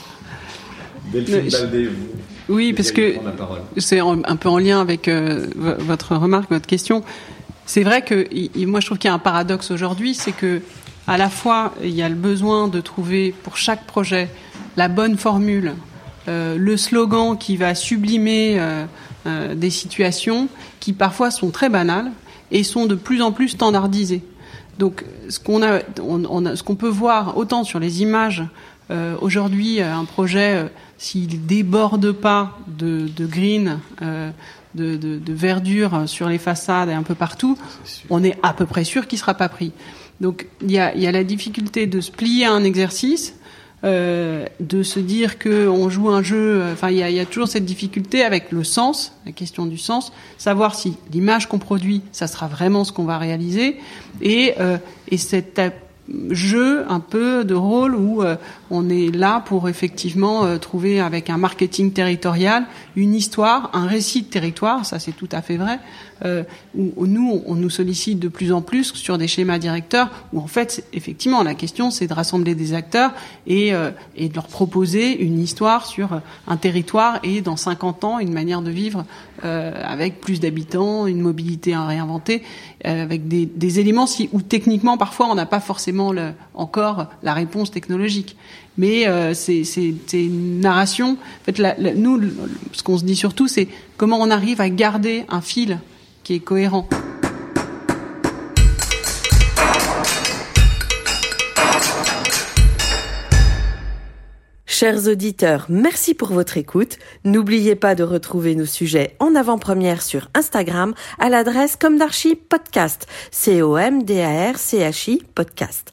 Delphine 1.12 1.48
Baldé, 1.50 1.86
vous. 1.86 2.54
Oui, 2.54 2.72
parce 2.74 2.92
que 2.92 3.14
c'est 3.78 4.00
un 4.00 4.36
peu 4.36 4.48
en 4.48 4.58
lien 4.58 4.80
avec 4.80 5.08
euh, 5.08 5.46
votre 5.56 6.16
remarque, 6.16 6.50
votre 6.50 6.66
question. 6.66 7.02
C'est 7.64 7.84
vrai 7.84 8.02
que 8.02 8.26
moi 8.66 8.80
je 8.80 8.86
trouve 8.86 8.98
qu'il 8.98 9.08
y 9.08 9.10
a 9.10 9.14
un 9.14 9.18
paradoxe 9.18 9.70
aujourd'hui, 9.70 10.14
c'est 10.14 10.32
que 10.32 10.60
à 11.06 11.16
la 11.16 11.30
fois 11.30 11.72
il 11.82 11.94
y 11.94 12.02
a 12.02 12.08
le 12.08 12.16
besoin 12.16 12.68
de 12.68 12.80
trouver 12.80 13.34
pour 13.44 13.56
chaque 13.56 13.86
projet 13.86 14.28
la 14.76 14.88
bonne 14.88 15.16
formule 15.16 15.72
euh, 16.28 16.56
le 16.56 16.76
slogan 16.76 17.36
qui 17.36 17.56
va 17.56 17.74
sublimer 17.74 18.56
euh, 18.58 18.84
euh, 19.26 19.54
des 19.54 19.70
situations 19.70 20.48
qui 20.78 20.92
parfois 20.92 21.30
sont 21.32 21.50
très 21.50 21.68
banales 21.68 22.12
et 22.52 22.62
sont 22.62 22.86
de 22.86 22.94
plus 22.94 23.22
en 23.22 23.32
plus 23.32 23.48
standardisées. 23.48 24.22
Donc, 24.78 25.04
ce 25.28 25.40
qu'on 25.40 25.62
a, 25.62 25.80
on, 26.00 26.56
ce 26.56 26.62
qu'on 26.62 26.76
peut 26.76 26.88
voir 26.88 27.36
autant 27.36 27.64
sur 27.64 27.78
les 27.78 28.02
images 28.02 28.42
aujourd'hui, 29.22 29.80
un 29.80 30.04
projet 30.04 30.70
s'il 30.98 31.46
déborde 31.46 32.12
pas 32.12 32.58
de, 32.66 33.08
de 33.16 33.24
green, 33.24 33.78
de, 34.00 34.32
de, 34.74 35.18
de, 35.18 35.32
verdure 35.32 36.02
sur 36.06 36.28
les 36.28 36.36
façades 36.36 36.90
et 36.90 36.92
un 36.92 37.02
peu 37.02 37.14
partout, 37.14 37.56
on 38.10 38.22
est 38.22 38.38
à 38.42 38.52
peu 38.52 38.66
près 38.66 38.84
sûr 38.84 39.06
qu'il 39.06 39.18
sera 39.18 39.32
pas 39.32 39.48
pris. 39.48 39.72
Donc, 40.20 40.46
il 40.62 40.72
y 40.72 40.78
a, 40.78 40.94
y 40.94 41.06
a 41.06 41.12
la 41.12 41.24
difficulté 41.24 41.86
de 41.86 42.00
se 42.00 42.10
plier 42.10 42.44
à 42.44 42.52
un 42.52 42.64
exercice 42.64 43.34
euh, 43.84 44.46
de 44.60 44.82
se 44.82 45.00
dire 45.00 45.38
que 45.38 45.66
on 45.66 45.90
joue 45.90 46.08
un 46.10 46.22
jeu. 46.22 46.62
Enfin, 46.72 46.90
il 46.90 46.98
y 46.98 47.02
a, 47.02 47.10
y 47.10 47.20
a, 47.20 47.26
toujours 47.26 47.48
cette 47.48 47.64
difficulté 47.64 48.22
avec 48.22 48.52
le 48.52 48.64
sens, 48.64 49.12
la 49.26 49.32
question 49.32 49.66
du 49.66 49.78
sens, 49.78 50.12
savoir 50.38 50.74
si 50.74 50.96
l'image 51.12 51.48
qu'on 51.48 51.58
produit, 51.58 52.02
ça 52.12 52.26
sera 52.26 52.46
vraiment 52.46 52.84
ce 52.84 52.92
qu'on 52.92 53.04
va 53.04 53.18
réaliser, 53.18 53.78
et, 54.20 54.54
euh, 54.60 54.78
et 55.08 55.16
cette 55.16 55.58
jeu 56.30 56.84
un 56.88 57.00
peu 57.00 57.44
de 57.44 57.54
rôle 57.54 57.94
où 57.94 58.22
euh, 58.22 58.36
on 58.70 58.88
est 58.88 59.14
là 59.14 59.40
pour 59.40 59.68
effectivement 59.68 60.44
euh, 60.44 60.58
trouver 60.58 61.00
avec 61.00 61.30
un 61.30 61.38
marketing 61.38 61.92
territorial 61.92 62.64
une 62.96 63.14
histoire, 63.14 63.70
un 63.72 63.86
récit 63.86 64.22
de 64.22 64.26
territoire, 64.26 64.84
ça 64.84 64.98
c'est 64.98 65.12
tout 65.12 65.28
à 65.32 65.42
fait 65.42 65.56
vrai, 65.56 65.78
euh, 66.24 66.44
où, 66.74 67.06
nous 67.06 67.42
on 67.46 67.54
nous 67.54 67.70
sollicite 67.70 68.18
de 68.18 68.28
plus 68.28 68.52
en 68.52 68.62
plus 68.62 68.92
sur 68.94 69.18
des 69.18 69.28
schémas 69.28 69.58
directeurs 69.58 70.10
où 70.32 70.40
en 70.40 70.46
fait 70.46 70.84
effectivement 70.92 71.42
la 71.42 71.54
question 71.54 71.90
c'est 71.90 72.06
de 72.06 72.14
rassembler 72.14 72.54
des 72.54 72.74
acteurs 72.74 73.12
et, 73.46 73.72
et 74.16 74.28
de 74.28 74.34
leur 74.34 74.46
proposer 74.46 75.20
une 75.22 75.38
histoire 75.38 75.86
sur 75.86 76.20
un 76.46 76.56
territoire 76.56 77.18
et 77.22 77.40
dans 77.40 77.56
50 77.56 78.04
ans 78.04 78.18
une 78.18 78.32
manière 78.32 78.62
de 78.62 78.70
vivre 78.70 79.04
avec 79.42 80.20
plus 80.20 80.38
d'habitants, 80.38 81.06
une 81.06 81.20
mobilité 81.20 81.74
à 81.74 81.84
réinventer, 81.84 82.42
avec 82.84 83.26
des, 83.26 83.80
éléments 83.80 84.06
où 84.32 84.40
techniquement 84.40 84.96
parfois 84.96 85.26
on 85.28 85.34
n'a 85.34 85.46
pas 85.46 85.60
forcément 85.60 86.12
encore 86.54 87.06
la 87.22 87.34
réponse 87.34 87.70
technologique. 87.70 88.36
Mais 88.78 89.06
euh, 89.06 89.34
c'est 89.34 89.62
une 90.12 90.60
narration. 90.60 91.12
En 91.12 91.52
fait, 91.52 91.94
nous, 91.96 92.20
ce 92.72 92.82
qu'on 92.82 92.98
se 92.98 93.04
dit 93.04 93.16
surtout, 93.16 93.48
c'est 93.48 93.68
comment 93.96 94.18
on 94.18 94.30
arrive 94.30 94.60
à 94.60 94.70
garder 94.70 95.24
un 95.28 95.40
fil 95.40 95.78
qui 96.22 96.34
est 96.34 96.40
cohérent. 96.40 96.88
Chers 104.82 105.06
auditeurs, 105.06 105.66
merci 105.68 106.12
pour 106.12 106.32
votre 106.32 106.56
écoute. 106.56 106.98
N'oubliez 107.24 107.76
pas 107.76 107.94
de 107.94 108.02
retrouver 108.02 108.56
nos 108.56 108.66
sujets 108.66 109.14
en 109.20 109.36
avant-première 109.36 110.02
sur 110.02 110.28
Instagram 110.34 110.92
à 111.20 111.28
l'adresse 111.28 111.76
Comdarchi 111.76 112.34
Podcast. 112.34 113.06
C-O-M-D-A-R-C-H-I 113.30 115.22
Podcast. 115.36 115.92